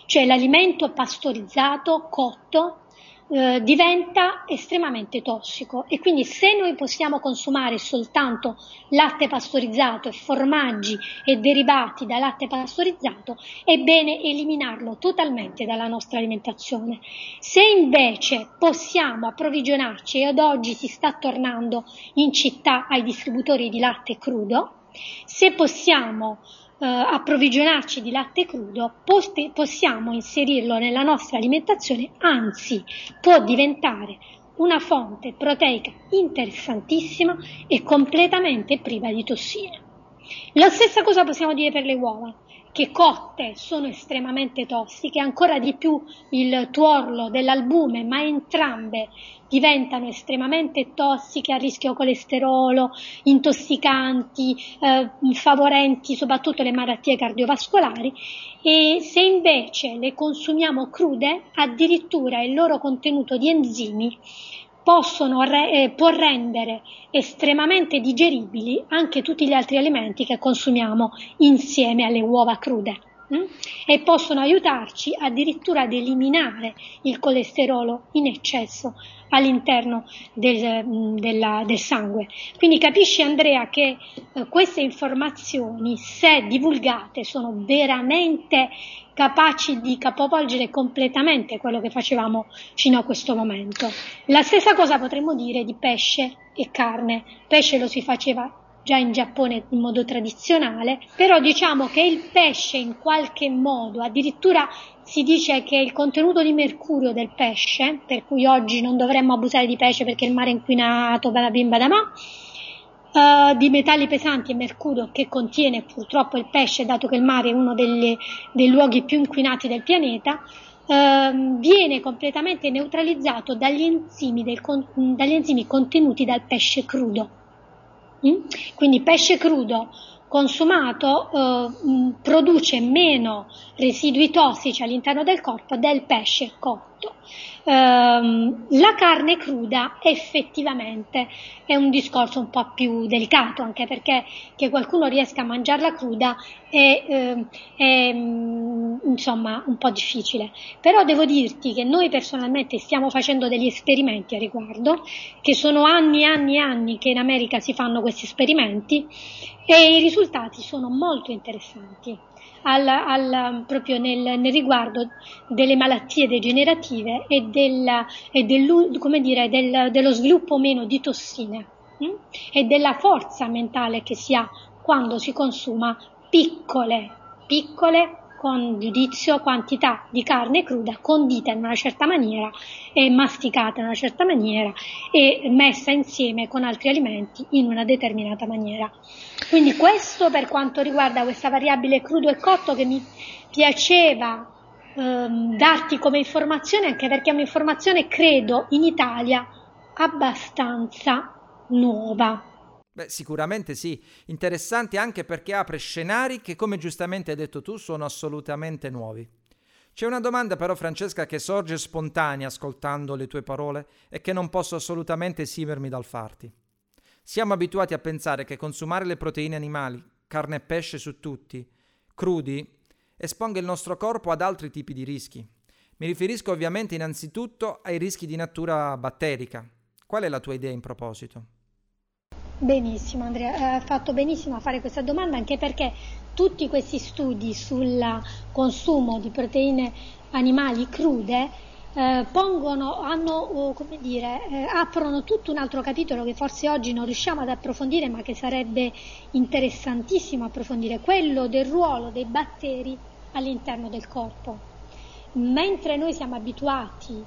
[0.08, 2.85] Cioè l'alimento pastorizzato, cotto,
[3.28, 8.56] eh, diventa estremamente tossico e quindi se noi possiamo consumare soltanto
[8.90, 16.20] latte pastorizzato e formaggi e derivati da latte pastorizzato è bene eliminarlo totalmente dalla nostra
[16.20, 17.00] alimentazione.
[17.40, 21.84] Se invece possiamo approvvigionarci e ad oggi si sta tornando
[22.16, 24.84] in città ai distributori di latte crudo,
[25.26, 26.40] se possiamo
[26.78, 32.84] eh, approvvigionarci di latte crudo, post- possiamo inserirlo nella nostra alimentazione, anzi
[33.22, 34.18] può diventare
[34.58, 37.36] una fonte proteica interessantissima
[37.68, 39.82] e completamente priva di tossine.
[40.54, 42.34] La stessa cosa possiamo dire per le uova
[42.76, 49.08] che cotte sono estremamente tossiche, ancora di più il tuorlo dell'albume, ma entrambe
[49.48, 52.92] diventano estremamente tossiche, a rischio colesterolo,
[53.24, 58.14] intossicanti, eh, favorenti soprattutto le malattie cardiovascolari
[58.62, 64.18] e se invece le consumiamo crude, addirittura il loro contenuto di enzimi
[64.84, 72.22] possono, eh, può rendere estremamente digeribili anche tutti gli altri alimenti che consumiamo insieme alle
[72.22, 73.00] uova crude?
[73.86, 78.96] E possono aiutarci addirittura ad eliminare il colesterolo in eccesso
[79.30, 82.28] all'interno del, mm, della, del sangue.
[82.58, 83.98] Quindi capisci Andrea che
[84.34, 88.70] eh, queste informazioni, se divulgate, sono veramente
[89.14, 93.90] capaci di capovolgere completamente quello che facevamo fino a questo momento.
[94.26, 97.24] La stessa cosa potremmo dire di pesce e carne.
[97.48, 102.78] Pesce lo si faceva già in Giappone in modo tradizionale, però diciamo che il pesce
[102.78, 104.70] in qualche modo, addirittura
[105.02, 109.66] si dice che il contenuto di mercurio del pesce, per cui oggi non dovremmo abusare
[109.66, 111.98] di pesce perché il mare è inquinato, bada bim badamà,
[113.12, 117.50] uh, di metalli pesanti e mercurio che contiene purtroppo il pesce, dato che il mare
[117.50, 118.20] è uno delle,
[118.52, 120.44] dei luoghi più inquinati del pianeta,
[120.86, 124.62] uh, viene completamente neutralizzato dagli enzimi, del,
[124.94, 127.45] dagli enzimi contenuti dal pesce crudo.
[128.28, 128.42] Mm?
[128.76, 129.90] Quindi pesce crudo
[130.28, 136.95] consumato eh, produce meno residui tossici all'interno del corpo del pesce cotto.
[137.68, 141.28] Ehm, la carne cruda effettivamente
[141.66, 144.24] è un discorso un po' più delicato, anche perché
[144.56, 146.36] che qualcuno riesca a mangiarla cruda
[146.70, 147.46] è, eh,
[147.76, 150.52] è mm, insomma un po' difficile.
[150.80, 155.02] Però devo dirti che noi personalmente stiamo facendo degli esperimenti a riguardo,
[155.42, 159.08] che sono anni e anni e anni che in America si fanno questi esperimenti
[159.66, 162.16] e i risultati sono molto interessanti
[162.68, 165.10] al, al, proprio nel, nel, riguardo
[165.48, 168.90] delle malattie degenerative e, della, e del,
[169.22, 171.66] dire, del, dello sviluppo meno di tossine
[172.00, 172.14] hm?
[172.52, 174.50] e della forza mentale che si ha
[174.82, 175.98] quando si consuma
[176.30, 177.10] piccole,
[177.46, 182.52] piccole con giudizio quantità di carne cruda condita in una certa maniera
[182.94, 184.72] e masticata in una certa maniera
[185.12, 188.92] e messa insieme con altri alimenti in una determinata maniera.
[189.50, 193.04] Quindi questo per quanto riguarda questa variabile crudo e cotto che mi
[193.50, 194.52] piaceva
[194.96, 199.48] ehm, darti come informazione anche perché è un'informazione credo in Italia
[199.94, 201.34] abbastanza
[201.68, 202.55] nuova.
[202.96, 208.06] Beh, sicuramente sì, interessanti anche perché apre scenari che, come giustamente hai detto tu, sono
[208.06, 209.30] assolutamente nuovi.
[209.94, 214.50] C'è una domanda però, Francesca, che sorge spontanea ascoltando le tue parole e che non
[214.50, 216.50] posso assolutamente esimermi dal farti.
[217.22, 221.70] Siamo abituati a pensare che consumare le proteine animali, carne e pesce su tutti,
[222.14, 222.78] crudi,
[223.18, 225.46] esponga il nostro corpo ad altri tipi di rischi.
[225.98, 229.70] Mi riferisco ovviamente innanzitutto ai rischi di natura batterica.
[230.06, 231.55] Qual è la tua idea in proposito?
[232.58, 235.92] Benissimo Andrea, hai fatto benissimo a fare questa domanda anche perché
[236.34, 238.02] tutti questi studi sul
[238.54, 239.92] consumo di proteine
[240.32, 241.50] animali crude
[241.94, 247.04] eh, pongono, hanno, come dire, eh, aprono tutto un altro capitolo che forse oggi non
[247.04, 248.94] riusciamo ad approfondire ma che sarebbe
[249.32, 252.98] interessantissimo approfondire, quello del ruolo dei batteri
[253.32, 254.60] all'interno del corpo.
[255.34, 257.22] Mentre noi siamo abituati,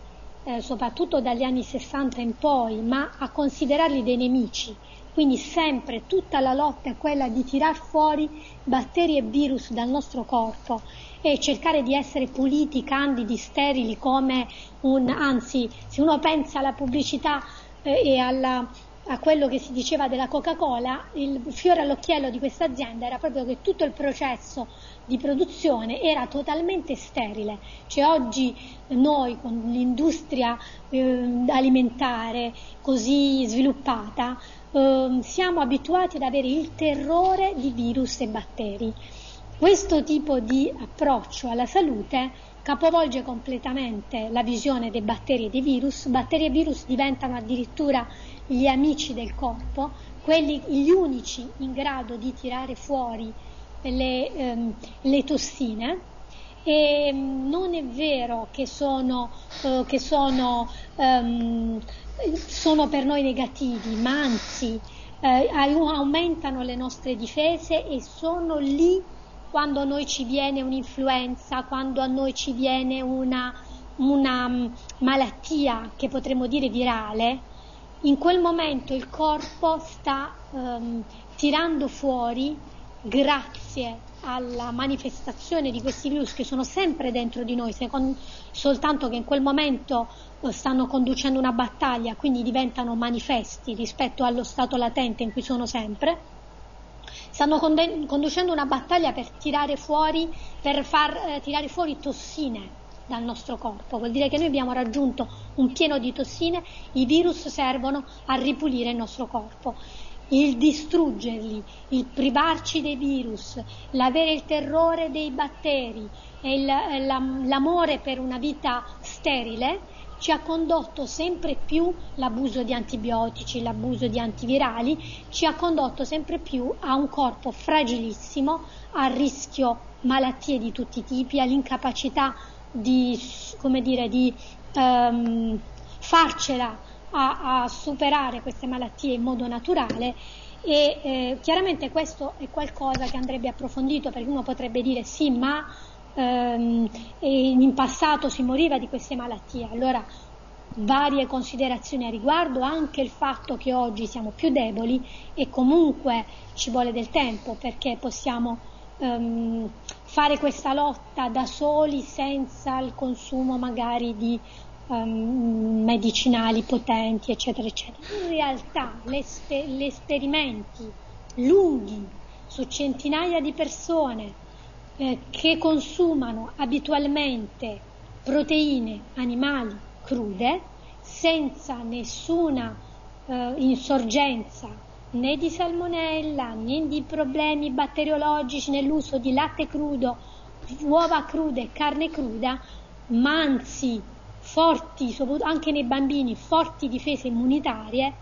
[0.45, 4.75] eh, soprattutto dagli anni 60 in poi, ma a considerarli dei nemici,
[5.19, 8.31] quindi sempre tutta la lotta è quella di tirar fuori
[8.63, 10.81] batteri e virus dal nostro corpo
[11.21, 14.47] e cercare di essere puliti, candidi, sterili come
[14.83, 17.43] un, anzi, se uno pensa alla pubblicità
[17.83, 18.71] eh, e alla,
[19.09, 23.45] a quello che si diceva della Coca-Cola, il fiore all'occhiello di questa azienda era proprio
[23.45, 24.69] che tutto il processo
[25.05, 27.59] di produzione era totalmente sterile.
[27.87, 28.55] Cioè oggi
[28.89, 30.57] noi con l'industria
[30.91, 34.39] eh, alimentare così sviluppata
[34.73, 38.93] eh, siamo abituati ad avere il terrore di virus e batteri.
[39.59, 42.31] Questo tipo di approccio alla salute
[42.63, 46.07] capovolge completamente la visione dei batteri e dei virus.
[46.07, 48.07] Batteri e virus diventano addirittura
[48.47, 49.91] gli amici del corpo,
[50.23, 53.33] quelli, gli unici in grado di tirare fuori
[53.83, 56.01] le, ehm, le tossine.
[56.63, 59.31] E mm, non è vero che sono,
[59.63, 61.81] eh, che sono um,
[62.35, 64.79] sono per noi negativi, ma anzi
[65.21, 69.03] eh, aumentano le nostre difese e sono lì
[69.51, 73.55] quando a noi ci viene un'influenza, quando a noi ci viene una,
[73.97, 74.67] una mm,
[74.99, 77.41] malattia che potremmo dire virale,
[78.03, 81.03] in quel momento il corpo sta um,
[81.35, 82.57] tirando fuori,
[83.01, 83.68] grazie
[84.21, 88.19] alla manifestazione di questi virus che sono sempre dentro di noi, secondo,
[88.51, 90.09] soltanto che in quel momento
[90.41, 95.67] eh, stanno conducendo una battaglia, quindi diventano manifesti rispetto allo stato latente in cui sono
[95.67, 96.25] sempre,
[97.31, 100.29] stanno conde- conducendo una battaglia per tirare fuori,
[100.61, 102.77] per far eh, tirare fuori tossine
[103.09, 107.49] dal nostro corpo, vuol dire che noi abbiamo raggiunto un pieno di tossine, i virus
[107.49, 109.77] servono a ripulire il nostro corpo
[110.31, 116.09] il distruggerli, il privarci dei virus, l'avere il terrore dei batteri
[116.41, 119.81] e l'amore per una vita sterile
[120.19, 124.99] ci ha condotto sempre più l'abuso di antibiotici, l'abuso di antivirali,
[125.31, 128.65] ci ha condotto sempre più a un corpo fragilissimo,
[128.95, 132.35] a rischio malattie di tutti i tipi, all'incapacità
[132.71, 133.19] di,
[133.59, 134.35] come dire, di
[134.75, 135.59] um,
[136.01, 136.77] farcela
[137.11, 140.15] a, a superare queste malattie in modo naturale
[140.61, 145.65] e eh, chiaramente questo è qualcosa che andrebbe approfondito perché uno potrebbe dire sì ma
[146.15, 146.87] ehm,
[147.21, 149.69] in passato si moriva di queste malattie.
[149.71, 150.05] Allora
[150.81, 156.71] varie considerazioni a riguardo anche il fatto che oggi siamo più deboli e comunque ci
[156.71, 158.61] vuole del tempo perché possiamo
[158.99, 164.41] ehm, fare questa lotta da soli senza il consumo magari di
[164.89, 168.07] um, medicinali potenti, eccetera, eccetera.
[168.23, 170.91] In realtà gli esperimenti
[171.37, 172.09] lunghi
[172.47, 174.35] su centinaia di persone
[174.97, 177.81] eh, che consumano abitualmente
[178.25, 180.61] proteine animali crude
[181.01, 182.77] senza nessuna
[183.27, 184.69] eh, insorgenza
[185.11, 190.19] né di salmonella né di problemi batteriologici nell'uso di latte crudo,
[190.83, 192.61] uova crude e carne cruda,
[193.07, 194.03] ma anzi
[194.51, 198.15] forti, anche nei bambini, forti difese immunitarie,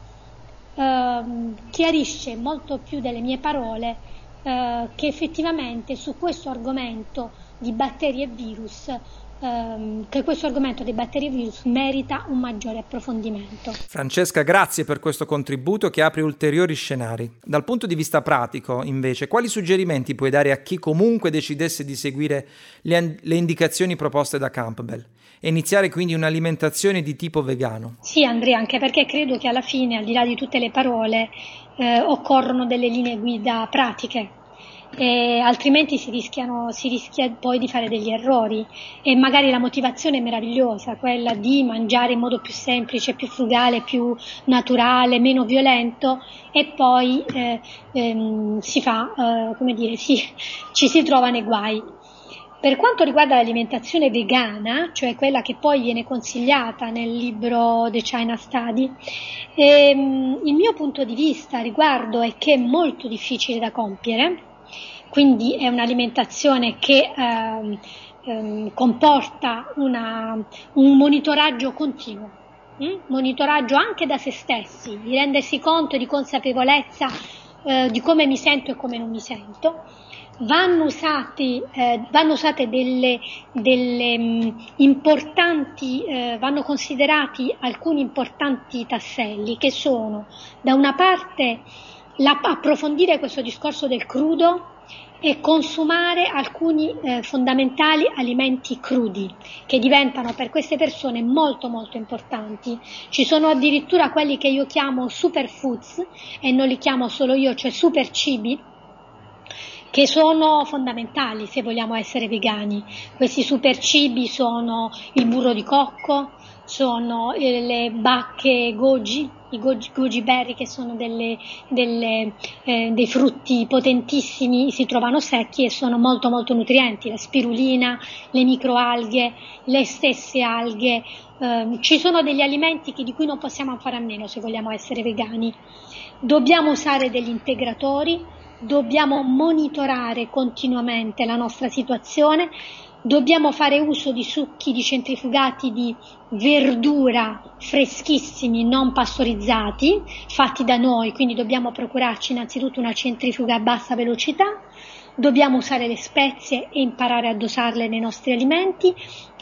[0.74, 1.24] eh,
[1.70, 4.00] chiarisce molto più delle mie parole
[4.42, 8.92] eh, che effettivamente su questo argomento di batteri e virus
[9.40, 13.72] ehm, che questo argomento dei batteri virus merita un maggiore approfondimento.
[13.72, 17.30] Francesca, grazie per questo contributo che apre ulteriori scenari.
[17.44, 21.96] Dal punto di vista pratico, invece, quali suggerimenti puoi dare a chi comunque decidesse di
[21.96, 22.46] seguire
[22.82, 25.04] le, le indicazioni proposte da Campbell?
[25.38, 27.96] E iniziare quindi un'alimentazione di tipo vegano?
[28.00, 31.28] Sì, Andrea, anche perché credo che alla fine, al di là di tutte le parole,
[31.76, 34.44] eh, occorrono delle linee guida pratiche
[34.96, 38.66] e altrimenti si, si rischia poi di fare degli errori.
[39.02, 43.82] E magari la motivazione è meravigliosa, quella di mangiare in modo più semplice, più frugale,
[43.82, 46.20] più naturale, meno violento.
[46.50, 47.60] E poi eh,
[47.92, 50.16] ehm, si fa, eh, come dire, si,
[50.72, 51.82] ci si trova nei guai.
[52.58, 58.34] Per quanto riguarda l'alimentazione vegana, cioè quella che poi viene consigliata nel libro The China
[58.34, 58.90] Study,
[59.54, 64.54] ehm, il mio punto di vista riguardo è che è molto difficile da compiere,
[65.16, 67.78] quindi è un'alimentazione che ehm,
[68.24, 70.36] ehm, comporta una,
[70.74, 72.28] un monitoraggio continuo,
[72.76, 72.98] hm?
[73.06, 77.08] monitoraggio anche da se stessi, di rendersi conto di consapevolezza
[77.64, 79.84] eh, di come mi sento e come non mi sento.
[80.40, 83.18] Vanno, usati, eh, vanno usate delle,
[83.52, 90.26] delle mh, mm, importanti, eh, vanno considerati alcuni importanti tasselli che sono
[90.60, 91.62] da una parte
[92.16, 94.74] la, approfondire questo discorso del crudo
[95.28, 99.28] e consumare alcuni eh, fondamentali alimenti crudi
[99.66, 102.78] che diventano per queste persone molto molto importanti.
[103.08, 106.06] Ci sono addirittura quelli che io chiamo superfoods
[106.40, 108.56] e non li chiamo solo io, cioè super cibi
[109.90, 112.84] che sono fondamentali se vogliamo essere vegani.
[113.16, 116.34] Questi super cibi sono il burro di cocco,
[116.66, 121.38] sono eh, le bacche goji, i goji, goji berry che sono delle,
[121.68, 122.32] delle,
[122.64, 127.98] eh, dei frutti potentissimi, si trovano secchi e sono molto molto nutrienti, la spirulina,
[128.32, 129.32] le microalghe,
[129.64, 131.02] le stesse alghe,
[131.38, 134.70] eh, ci sono degli alimenti che, di cui non possiamo fare a meno se vogliamo
[134.70, 135.54] essere vegani.
[136.18, 138.24] Dobbiamo usare degli integratori,
[138.58, 142.48] dobbiamo monitorare continuamente la nostra situazione
[143.06, 145.94] Dobbiamo fare uso di succhi di centrifugati di
[146.30, 153.94] verdura freschissimi, non pastorizzati, fatti da noi, quindi dobbiamo procurarci innanzitutto una centrifuga a bassa
[153.94, 154.60] velocità,
[155.14, 158.92] dobbiamo usare le spezie e imparare a dosarle nei nostri alimenti.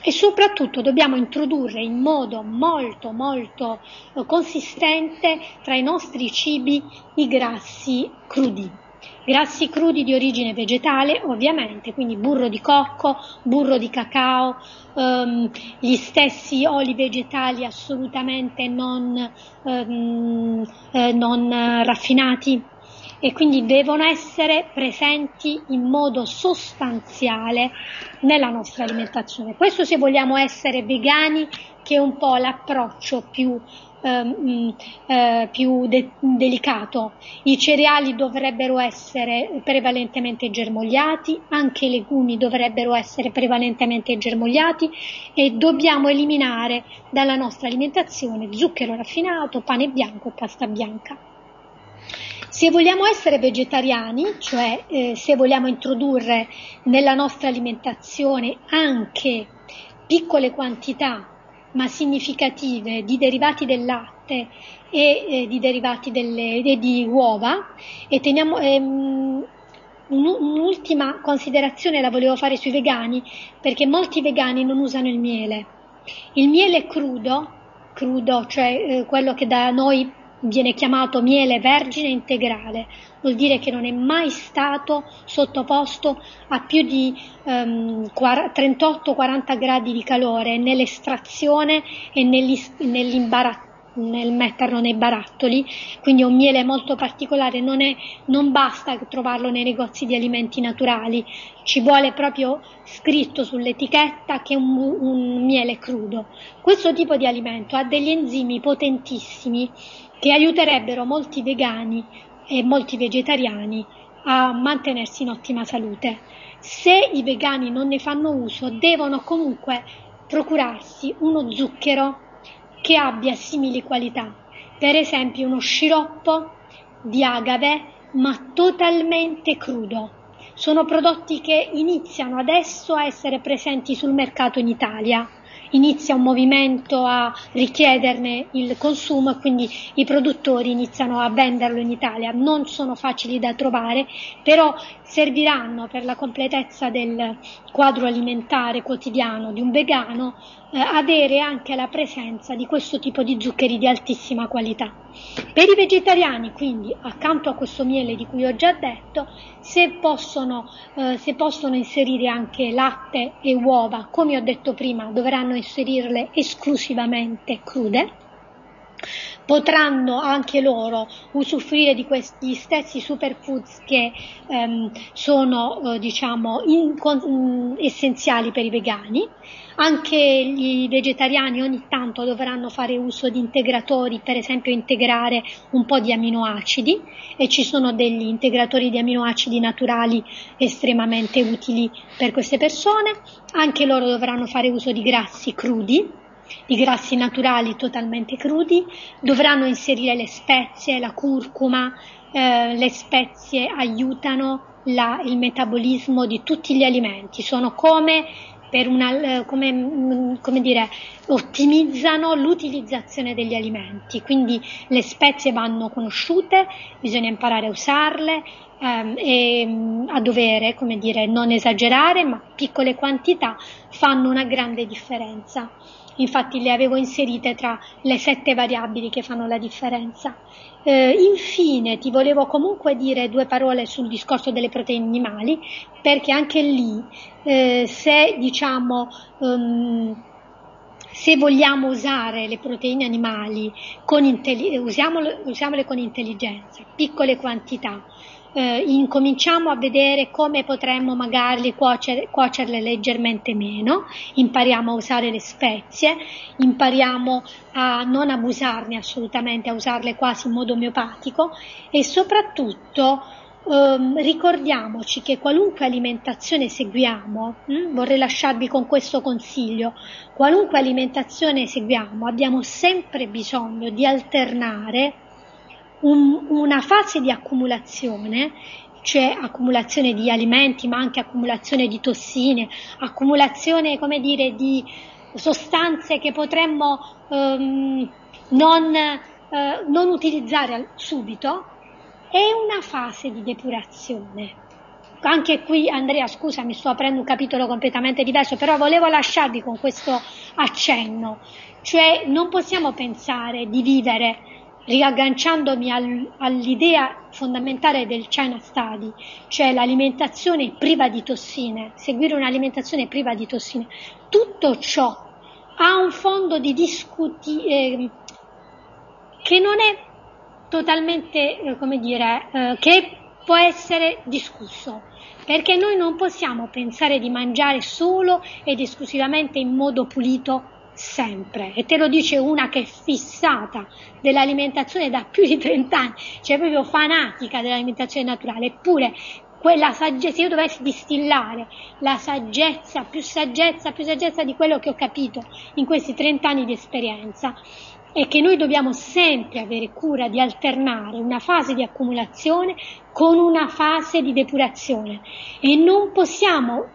[0.02, 3.80] E soprattutto dobbiamo introdurre in modo molto molto
[4.12, 6.82] eh, consistente tra i nostri cibi
[7.14, 8.83] i grassi crudi.
[9.24, 14.56] Grassi crudi di origine vegetale, ovviamente, quindi burro di cocco, burro di cacao,
[14.94, 19.16] ehm, gli stessi oli vegetali assolutamente non,
[19.62, 21.48] ehm, eh, non
[21.84, 22.70] raffinati
[23.18, 27.70] e quindi devono essere presenti in modo sostanziale
[28.20, 29.56] nella nostra alimentazione.
[29.56, 31.48] Questo se vogliamo essere vegani,
[31.82, 33.58] che è un po' l'approccio più
[34.04, 34.74] ehm,
[35.06, 37.12] eh, più de- delicato.
[37.44, 44.90] I cereali dovrebbero essere prevalentemente germogliati, anche i legumi dovrebbero essere prevalentemente germogliati
[45.34, 51.16] e dobbiamo eliminare dalla nostra alimentazione zucchero raffinato, pane bianco e pasta bianca.
[52.50, 56.46] Se vogliamo essere vegetariani, cioè eh, se vogliamo introdurre
[56.84, 59.46] nella nostra alimentazione anche
[60.06, 61.33] piccole quantità
[61.74, 64.48] ma significative di derivati del latte
[64.90, 67.74] e eh, di derivati delle, e di uova
[68.08, 69.46] e teniamo ehm,
[70.08, 73.22] un'ultima considerazione la volevo fare sui vegani
[73.60, 75.66] perché molti vegani non usano il miele.
[76.34, 77.50] Il miele crudo,
[77.94, 80.10] crudo cioè eh, quello che da noi
[80.40, 82.86] viene chiamato miele vergine integrale,
[83.24, 87.14] vuol dire che non è mai stato sottoposto a più di
[87.44, 91.82] ehm, 38-40 gradi di calore nell'estrazione
[92.12, 95.64] e nell'imbarazzo nel metterlo nei barattoli,
[96.02, 97.94] quindi un miele molto particolare, non, è,
[98.24, 101.24] non, basta trovarlo nei negozi di alimenti naturali,
[101.62, 106.26] ci vuole proprio scritto sull'etichetta che è un, un miele crudo.
[106.60, 109.70] Questo tipo di alimento ha degli enzimi potentissimi
[110.18, 112.04] che aiuterebbero molti vegani
[112.46, 113.84] e molti vegetariani
[114.24, 116.18] a mantenersi in ottima salute.
[116.58, 119.84] Se i vegani non ne fanno uso, devono comunque
[120.26, 122.18] procurarsi uno zucchero
[122.80, 124.34] che abbia simili qualità,
[124.78, 126.50] per esempio uno sciroppo
[127.02, 130.22] di agave ma totalmente crudo.
[130.54, 135.28] Sono prodotti che iniziano adesso a essere presenti sul mercato in Italia
[135.74, 141.90] inizia un movimento a richiederne il consumo e quindi i produttori iniziano a venderlo in
[141.90, 142.32] Italia.
[142.32, 144.06] Non sono facili da trovare,
[144.42, 147.38] però serviranno per la completezza del
[147.70, 150.36] quadro alimentare quotidiano di un vegano
[150.74, 154.92] eh, avere anche la presenza di questo tipo di zuccheri di altissima qualità.
[155.52, 159.28] Per i vegetariani, quindi, accanto a questo miele di cui ho già detto,
[159.60, 165.54] se possono, eh, se possono inserire anche latte e uova, come ho detto prima, dovranno
[165.54, 168.22] inserirle esclusivamente crude
[169.44, 174.12] potranno anche loro usufruire di questi stessi superfoods che
[174.48, 179.28] ehm, sono eh, diciamo in, con, in, essenziali per i vegani.
[179.76, 185.98] Anche i vegetariani ogni tanto dovranno fare uso di integratori, per esempio integrare un po'
[185.98, 187.00] di aminoacidi
[187.36, 190.22] e ci sono degli integratori di aminoacidi naturali
[190.58, 193.14] estremamente utili per queste persone.
[193.54, 196.08] Anche loro dovranno fare uso di grassi crudi,
[196.66, 198.84] di grassi naturali totalmente crudi,
[199.20, 201.92] dovranno inserire le spezie, la curcuma,
[202.30, 208.26] eh, le spezie aiutano la, il metabolismo di tutti gli alimenti, sono come
[208.74, 210.88] per una, come, mm, come dire,
[211.28, 216.66] ottimizzano l'utilizzazione degli alimenti, quindi le spezie vanno conosciute,
[216.98, 218.42] bisogna imparare a usarle
[218.80, 223.54] ehm, e mm, a dovere, come dire, non esagerare, ma piccole quantità
[223.90, 225.70] fanno una grande differenza
[226.16, 230.36] infatti le avevo inserite tra le sette variabili che fanno la differenza.
[230.82, 235.58] Eh, infine ti volevo comunque dire due parole sul discorso delle proteine animali,
[236.02, 237.02] perché anche lì
[237.42, 239.08] eh, se diciamo
[239.38, 240.22] um,
[241.14, 243.72] se vogliamo usare le proteine animali
[244.04, 248.02] con usiamole, usiamole con intelligenza, piccole quantità,
[248.54, 255.40] eh, incominciamo a vedere come potremmo magari cuocere, cuocerle leggermente meno, impariamo a usare le
[255.40, 256.16] spezie,
[256.58, 261.50] impariamo a non abusarne assolutamente, a usarle quasi in modo omeopatico
[261.90, 269.94] e soprattutto Um, ricordiamoci che qualunque alimentazione seguiamo, hm, vorrei lasciarvi con questo consiglio,
[270.34, 275.23] qualunque alimentazione seguiamo abbiamo sempre bisogno di alternare
[276.00, 278.52] un, una fase di accumulazione,
[279.02, 282.68] cioè accumulazione di alimenti, ma anche accumulazione di tossine,
[282.98, 284.84] accumulazione, come dire, di
[285.34, 286.98] sostanze che potremmo
[287.28, 288.10] um,
[288.48, 291.66] non, uh, non utilizzare subito,
[292.30, 294.62] è una fase di depurazione.
[295.20, 299.78] Anche qui Andrea scusa mi sto aprendo un capitolo completamente diverso però volevo lasciarvi con
[299.78, 300.20] questo
[300.56, 301.38] accenno.
[301.80, 304.53] Cioè non possiamo pensare di vivere
[304.84, 309.12] riagganciandomi al, all'idea fondamentale del China Study,
[309.48, 313.86] cioè l'alimentazione priva di tossine, seguire un'alimentazione priva di tossine,
[314.28, 315.32] tutto ciò
[315.76, 318.10] ha un fondo di discuti eh,
[319.42, 319.98] che non è
[320.68, 325.02] totalmente, eh, come dire, eh, che può essere discusso,
[325.44, 331.72] perché noi non possiamo pensare di mangiare solo ed esclusivamente in modo pulito sempre.
[331.74, 333.86] E te lo dice una che è fissata
[334.20, 339.12] dell'alimentazione da più di 30 anni, cioè proprio fanatica dell'alimentazione naturale, eppure
[339.60, 341.68] quella saggezza, io dovessi distillare
[342.00, 345.42] la saggezza, più saggezza, più saggezza di quello che ho capito
[345.76, 347.54] in questi 30 anni di esperienza,
[348.12, 352.76] è che noi dobbiamo sempre avere cura di alternare una fase di accumulazione
[353.10, 355.22] con una fase di depurazione.
[355.60, 356.90] E non possiamo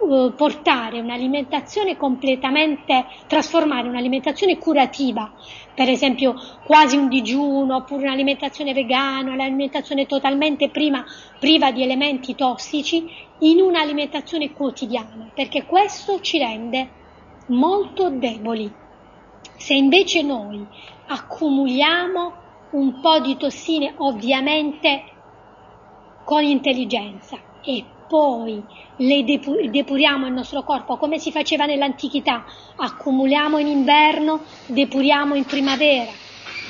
[0.00, 5.32] uh, portare un'alimentazione completamente, trasformare un'alimentazione curativa,
[5.74, 6.34] per esempio
[6.64, 11.04] quasi un digiuno oppure un'alimentazione vegana, un'alimentazione totalmente prima,
[11.38, 13.08] priva di elementi tossici,
[13.40, 16.90] in un'alimentazione quotidiana, perché questo ci rende
[17.46, 18.70] molto deboli.
[19.56, 20.64] Se invece noi
[21.06, 22.32] accumuliamo
[22.70, 25.04] un po' di tossine, ovviamente
[26.24, 28.62] con intelligenza, e poi
[28.96, 32.44] le depuriamo il nostro corpo come si faceva nell'antichità,
[32.76, 36.10] accumuliamo in inverno, depuriamo in primavera,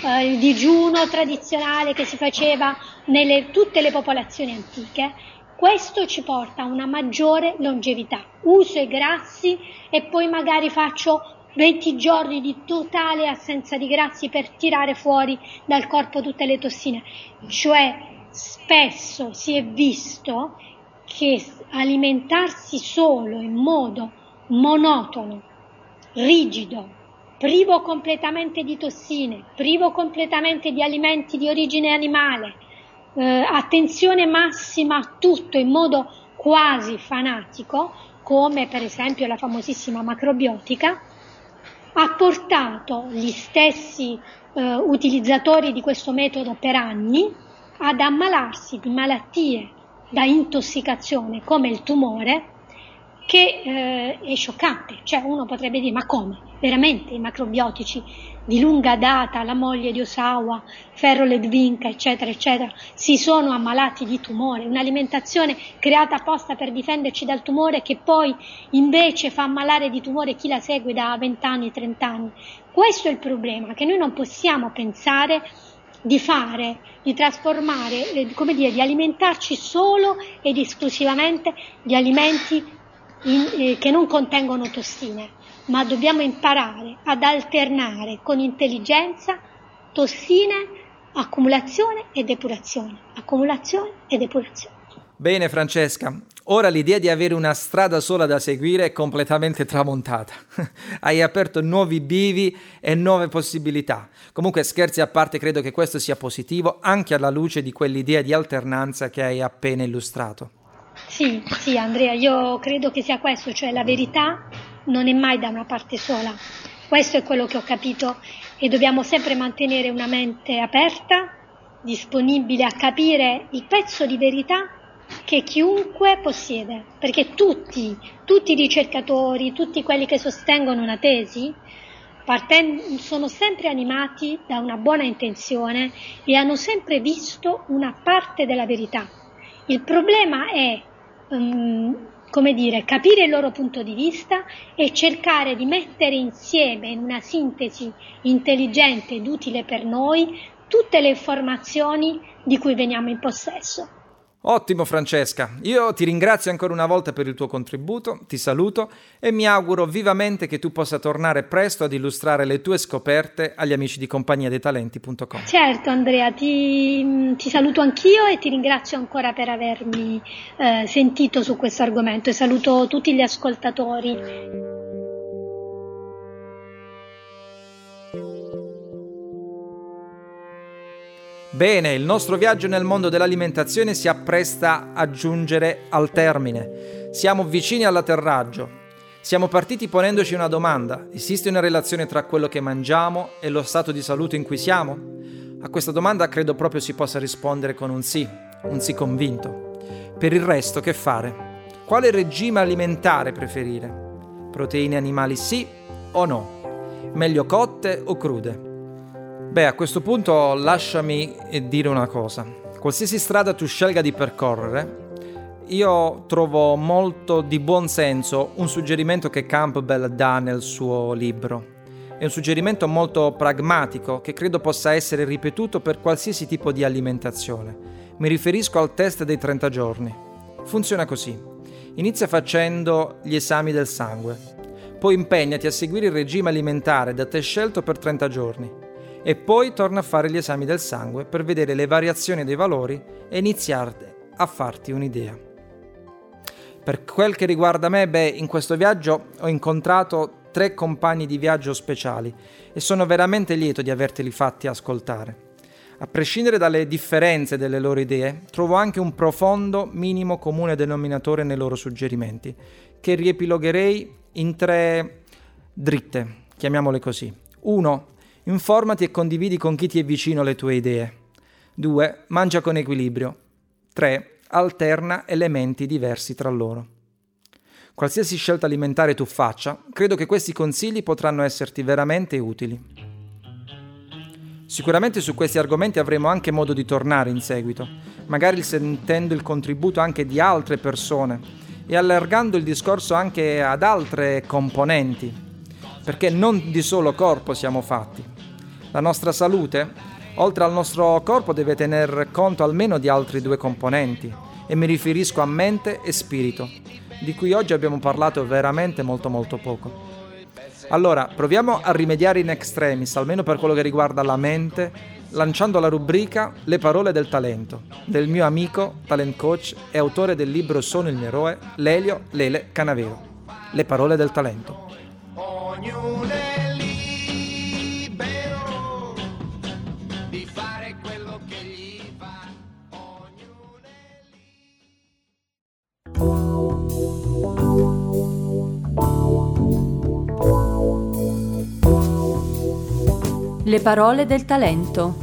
[0.04, 5.14] eh, il digiuno tradizionale che si faceva nelle tutte le popolazioni antiche,
[5.56, 8.24] questo ci porta a una maggiore longevità.
[8.42, 9.58] Uso i grassi
[9.90, 11.20] e poi magari faccio
[11.54, 17.02] 20 giorni di totale assenza di grassi per tirare fuori dal corpo tutte le tossine,
[17.48, 20.56] cioè spesso si è visto
[21.08, 24.10] che alimentarsi solo in modo
[24.48, 25.42] monotono,
[26.12, 26.96] rigido,
[27.38, 32.54] privo completamente di tossine, privo completamente di alimenti di origine animale,
[33.14, 41.00] eh, attenzione massima a tutto in modo quasi fanatico, come per esempio la famosissima macrobiotica,
[41.94, 44.18] ha portato gli stessi
[44.52, 47.34] eh, utilizzatori di questo metodo per anni
[47.78, 49.70] ad ammalarsi di malattie
[50.10, 52.56] da intossicazione come il tumore
[53.28, 56.38] che eh, è scioccante, cioè uno potrebbe dire ma come?
[56.60, 58.02] Veramente i macrobiotici
[58.42, 60.62] di lunga data, la moglie di Osawa,
[60.92, 67.42] Ferro Ledvinka, eccetera, eccetera, si sono ammalati di tumore, un'alimentazione creata apposta per difenderci dal
[67.42, 68.34] tumore che poi
[68.70, 72.30] invece fa ammalare di tumore chi la segue da 20 anni, 30 anni.
[72.72, 75.42] Questo è il problema, che noi non possiamo pensare
[76.02, 82.64] di fare, di trasformare, eh, come dire, di alimentarci solo ed esclusivamente di alimenti
[83.24, 85.30] in, eh, che non contengono tossine,
[85.66, 89.38] ma dobbiamo imparare ad alternare con intelligenza
[89.92, 90.68] tossine,
[91.14, 94.76] accumulazione e depurazione, accumulazione e depurazione.
[95.16, 96.16] Bene Francesca,
[96.50, 100.32] ora l'idea di avere una strada sola da seguire è completamente tramontata.
[101.00, 104.08] Hai aperto nuovi bivi e nuove possibilità.
[104.32, 108.32] Comunque scherzi a parte, credo che questo sia positivo anche alla luce di quell'idea di
[108.32, 110.50] alternanza che hai appena illustrato.
[111.06, 114.48] Sì, sì Andrea, io credo che sia questo, cioè la verità
[114.84, 116.34] non è mai da una parte sola.
[116.88, 118.16] Questo è quello che ho capito
[118.58, 121.34] e dobbiamo sempre mantenere una mente aperta,
[121.82, 124.77] disponibile a capire il pezzo di verità
[125.24, 131.52] che chiunque possiede, perché tutti, tutti i ricercatori, tutti quelli che sostengono una tesi,
[132.24, 135.92] parten- sono sempre animati da una buona intenzione
[136.24, 139.08] e hanno sempre visto una parte della verità.
[139.66, 140.80] Il problema è,
[141.28, 141.96] um,
[142.30, 144.44] come dire, capire il loro punto di vista
[144.74, 147.90] e cercare di mettere insieme in una sintesi
[148.22, 153.97] intelligente ed utile per noi tutte le informazioni di cui veniamo in possesso.
[154.50, 159.30] Ottimo Francesca, io ti ringrazio ancora una volta per il tuo contributo, ti saluto e
[159.30, 163.98] mi auguro vivamente che tu possa tornare presto ad illustrare le tue scoperte agli amici
[163.98, 165.44] di compagnia dei talenti.com.
[165.44, 170.18] Certo Andrea, ti, ti, saluto anch'io e ti ringrazio ancora per avermi
[170.56, 174.76] eh, sentito su questo argomento e saluto tutti gli ascoltatori.
[181.58, 187.08] Bene, il nostro viaggio nel mondo dell'alimentazione si appresta a giungere al termine.
[187.10, 188.70] Siamo vicini all'atterraggio.
[189.20, 191.08] Siamo partiti ponendoci una domanda.
[191.10, 195.16] Esiste una relazione tra quello che mangiamo e lo stato di salute in cui siamo?
[195.60, 198.24] A questa domanda credo proprio si possa rispondere con un sì,
[198.62, 199.80] un sì convinto.
[200.16, 201.62] Per il resto che fare?
[201.84, 203.92] Quale regime alimentare preferire?
[204.52, 205.66] Proteine animali sì
[206.12, 207.10] o no?
[207.14, 208.67] Meglio cotte o crude?
[209.50, 211.34] Beh, a questo punto lasciami
[211.68, 212.46] dire una cosa.
[212.78, 215.06] Qualsiasi strada tu scelga di percorrere,
[215.68, 221.76] io trovo molto di buon senso un suggerimento che Campbell dà nel suo libro.
[222.18, 227.76] È un suggerimento molto pragmatico che credo possa essere ripetuto per qualsiasi tipo di alimentazione.
[228.18, 230.14] Mi riferisco al test dei 30 giorni.
[230.64, 231.36] Funziona così.
[231.94, 234.38] Inizia facendo gli esami del sangue.
[234.98, 238.86] Poi impegnati a seguire il regime alimentare da te scelto per 30 giorni
[239.28, 242.98] e poi torna a fare gli esami del sangue per vedere le variazioni dei valori
[243.28, 245.38] e iniziare a farti un'idea.
[246.82, 251.74] Per quel che riguarda me, beh, in questo viaggio ho incontrato tre compagni di viaggio
[251.74, 252.34] speciali
[252.72, 255.36] e sono veramente lieto di averteli fatti ascoltare.
[255.98, 261.58] A prescindere dalle differenze delle loro idee, trovo anche un profondo minimo comune denominatore nei
[261.58, 262.54] loro suggerimenti,
[262.98, 265.24] che riepilogherei in tre
[265.74, 267.30] dritte, chiamiamole così.
[267.60, 268.16] 1.
[268.48, 271.12] Informati e condividi con chi ti è vicino le tue idee.
[271.74, 272.24] 2.
[272.28, 273.36] Mangia con equilibrio.
[273.92, 274.38] 3.
[274.48, 276.86] Alterna elementi diversi tra loro.
[277.92, 282.82] Qualsiasi scelta alimentare tu faccia, credo che questi consigli potranno esserti veramente utili.
[284.64, 287.86] Sicuramente su questi argomenti avremo anche modo di tornare in seguito,
[288.28, 291.38] magari sentendo il contributo anche di altre persone
[291.86, 295.30] e allargando il discorso anche ad altre componenti,
[296.02, 298.36] perché non di solo corpo siamo fatti.
[298.90, 299.90] La nostra salute,
[300.36, 304.32] oltre al nostro corpo, deve tener conto almeno di altri due componenti,
[304.66, 306.68] e mi riferisco a mente e spirito,
[307.20, 310.06] di cui oggi abbiamo parlato veramente molto molto poco.
[310.88, 315.88] Allora, proviamo a rimediare in extremis, almeno per quello che riguarda la mente, lanciando la
[315.88, 321.08] rubrica Le parole del talento del mio amico, talent coach e autore del libro Sono
[321.08, 323.26] il mio eroe, Lelio Lele Canavero.
[323.72, 324.86] Le parole del talento.
[325.34, 326.47] Ognuno
[343.68, 345.14] Le parole del talento.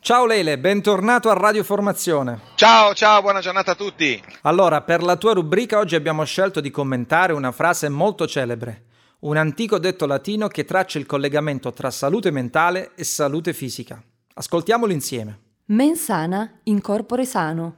[0.00, 2.40] Ciao Lele, bentornato a Radio Formazione.
[2.56, 4.20] Ciao, ciao, buona giornata a tutti.
[4.42, 8.86] Allora, per la tua rubrica oggi abbiamo scelto di commentare una frase molto celebre,
[9.20, 14.02] un antico detto latino che traccia il collegamento tra salute mentale e salute fisica.
[14.34, 15.46] Ascoltiamolo insieme.
[15.70, 17.74] Mens sana in corpore sano.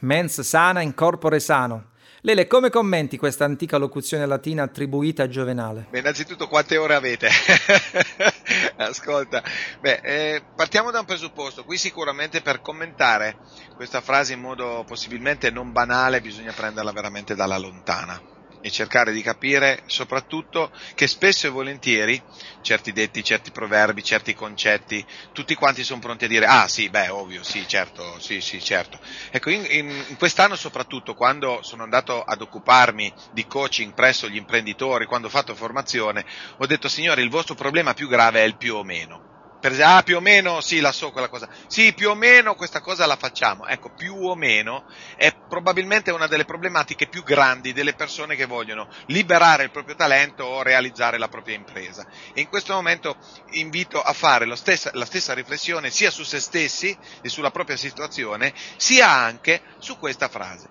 [0.00, 1.92] Mens sana in corpore sano.
[2.20, 5.86] Lele, come commenti questa antica locuzione latina attribuita a Giovenale?
[5.88, 7.30] Beh, innanzitutto quante ore avete?
[8.76, 9.42] Ascolta,
[9.80, 11.64] beh, eh, partiamo da un presupposto.
[11.64, 13.38] Qui sicuramente per commentare
[13.74, 19.22] questa frase in modo possibilmente non banale bisogna prenderla veramente dalla lontana e cercare di
[19.22, 22.22] capire soprattutto che spesso e volentieri
[22.60, 27.08] certi detti, certi proverbi, certi concetti, tutti quanti sono pronti a dire ah sì, beh,
[27.08, 28.98] ovvio, sì, certo, sì, sì, certo.
[29.30, 35.06] Ecco, in, in, quest'anno soprattutto quando sono andato ad occuparmi di coaching presso gli imprenditori,
[35.06, 36.24] quando ho fatto formazione,
[36.56, 39.22] ho detto signori, il vostro problema più grave è il più o meno
[39.58, 41.48] per ah, più o meno, sì, la so quella cosa.
[41.66, 43.66] Sì, più o meno questa cosa la facciamo.
[43.66, 44.84] Ecco, più o meno
[45.16, 50.44] è probabilmente una delle problematiche più grandi delle persone che vogliono liberare il proprio talento
[50.44, 52.06] o realizzare la propria impresa.
[52.32, 53.18] E in questo momento
[53.52, 58.54] invito a fare stessa, la stessa riflessione sia su se stessi e sulla propria situazione,
[58.76, 60.70] sia anche su questa frase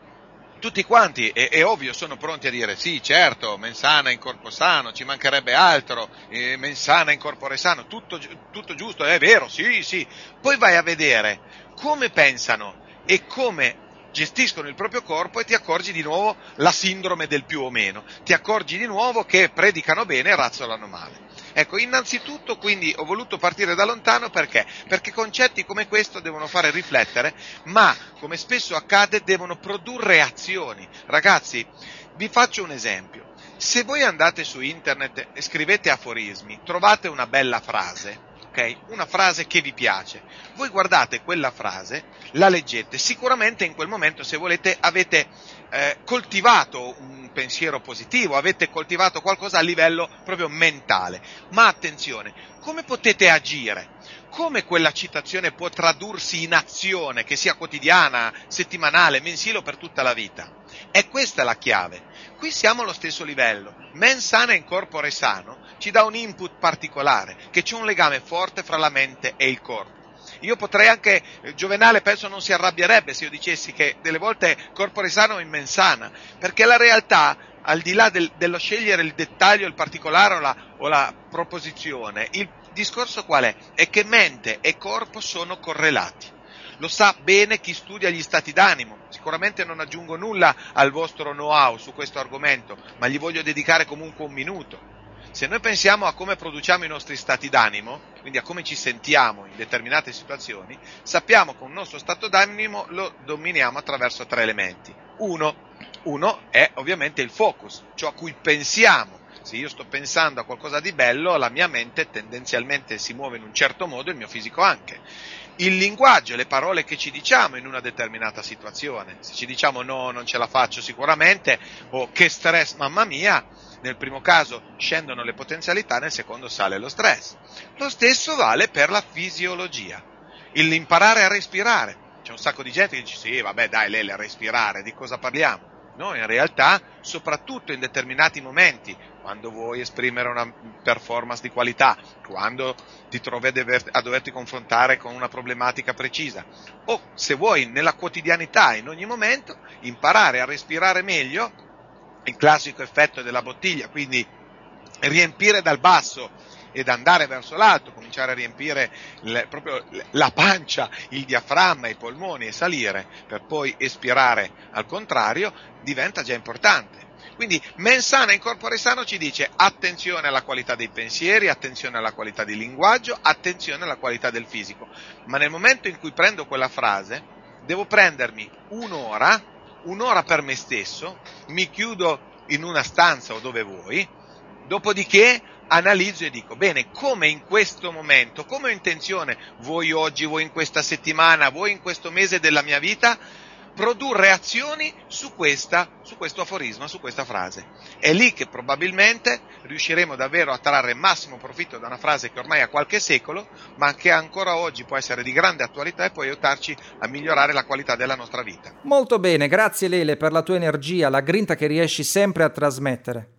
[0.59, 4.91] tutti quanti, è, è, ovvio, sono pronti a dire sì, certo, mensana in corpo sano,
[4.91, 8.19] ci mancherebbe altro, eh, mensana in corpore sano, tutto,
[8.49, 10.07] tutto giusto, è vero, sì, sì.
[10.39, 11.41] Poi vai a vedere
[11.73, 13.79] come pensano e come
[14.09, 18.03] gestiscono il proprio corpo e ti accorgi di nuovo la sindrome del più o meno,
[18.23, 21.21] ti accorgi di nuovo che predicano bene e razzolano male.
[21.59, 24.63] Ecco, innanzitutto quindi ho voluto partire da lontano perché?
[24.87, 30.87] Perché concetti come questo devono fare riflettere, ma come spesso accade devono produrre azioni.
[31.07, 31.67] Ragazzi,
[32.13, 33.25] vi faccio un esempio.
[33.57, 38.19] Se voi andate su internet e scrivete aforismi, trovate una bella frase,
[38.49, 38.81] ok?
[38.89, 40.21] Una frase che vi piace.
[40.53, 45.27] Voi guardate quella frase, la leggete, sicuramente in quel momento, se volete, avete
[45.69, 51.21] eh, coltivato un pensiero positivo, avete coltivato qualcosa a livello proprio mentale.
[51.49, 53.95] Ma attenzione, come potete agire?
[54.29, 60.03] Come quella citazione può tradursi in azione, che sia quotidiana, settimanale, mensile o per tutta
[60.03, 60.51] la vita?
[60.91, 62.01] E questa è la chiave.
[62.37, 63.73] Qui siamo allo stesso livello.
[63.93, 68.63] Men sana in corpore sano ci dà un input particolare, che c'è un legame forte
[68.63, 69.96] fra la mente e il corpo.
[70.41, 74.57] Io potrei anche, eh, Giovenale penso non si arrabbierebbe se io dicessi che delle volte
[74.73, 79.67] corpore sano in mensana, perché la realtà, al di là del, dello scegliere il dettaglio,
[79.67, 83.55] il particolare o la, o la proposizione, il discorso qual è?
[83.73, 86.35] È che mente e corpo sono correlati.
[86.77, 89.01] Lo sa bene chi studia gli stati d'animo.
[89.07, 94.25] Sicuramente non aggiungo nulla al vostro know-how su questo argomento, ma gli voglio dedicare comunque
[94.25, 94.86] un minuto.
[95.37, 99.45] Se noi pensiamo a come produciamo i nostri stati d'animo, quindi a come ci sentiamo
[99.45, 104.91] in determinate situazioni, sappiamo che un nostro stato d'animo lo dominiamo attraverso tre elementi.
[105.17, 105.55] Uno,
[106.05, 109.19] uno è ovviamente il focus, ciò a cui pensiamo.
[109.43, 113.43] Se io sto pensando a qualcosa di bello, la mia mente tendenzialmente si muove in
[113.43, 114.99] un certo modo, il mio fisico anche.
[115.57, 119.17] Il linguaggio, le parole che ci diciamo in una determinata situazione.
[119.19, 121.59] Se ci diciamo no, non ce la faccio sicuramente,
[121.91, 123.45] o che stress, mamma mia,
[123.81, 127.35] nel primo caso scendono le potenzialità, nel secondo sale lo stress.
[127.77, 130.03] Lo stesso vale per la fisiologia,
[130.53, 132.05] l'imparare a respirare.
[132.23, 135.75] C'è un sacco di gente che dice sì, vabbè dai Lele, respirare, di cosa parliamo?
[135.97, 142.75] No, in realtà, soprattutto in determinati momenti, quando vuoi esprimere una performance di qualità, quando
[143.09, 146.45] ti trovi a, dover, a, doverti confrontare con una problematica precisa,
[146.85, 151.51] o se vuoi nella quotidianità, in ogni momento, imparare a respirare meglio
[152.27, 154.25] il classico effetto della bottiglia, quindi
[154.99, 156.31] riempire dal basso
[156.71, 158.91] ed andare verso l'alto, cominciare a riempire
[159.21, 165.53] le, proprio la pancia, il diaframma, i polmoni e salire per poi espirare al contrario,
[165.81, 167.05] diventa già importante.
[167.35, 172.43] Quindi mensana in corpore sano ci dice attenzione alla qualità dei pensieri, attenzione alla qualità
[172.43, 174.87] del linguaggio, attenzione alla qualità del fisico.
[175.25, 177.23] Ma nel momento in cui prendo quella frase,
[177.63, 179.41] devo prendermi un'ora,
[179.81, 184.07] un'ora per me stesso, mi chiudo in una stanza o dove vuoi,
[184.61, 190.43] dopodiché analizzo e dico, bene, come in questo momento, come ho intenzione, voi oggi, voi
[190.43, 193.17] in questa settimana, voi in questo mese della mia vita,
[193.77, 197.67] produrre azioni su, questa, su questo aforisma, su questa frase.
[197.99, 202.61] È lì che probabilmente riusciremo davvero a trarre massimo profitto da una frase che ormai
[202.61, 206.75] ha qualche secolo, ma che ancora oggi può essere di grande attualità e può aiutarci
[206.99, 208.73] a migliorare la qualità della nostra vita.
[208.81, 213.29] Molto bene, grazie Lele per la tua energia, la grinta che riesci sempre a trasmettere.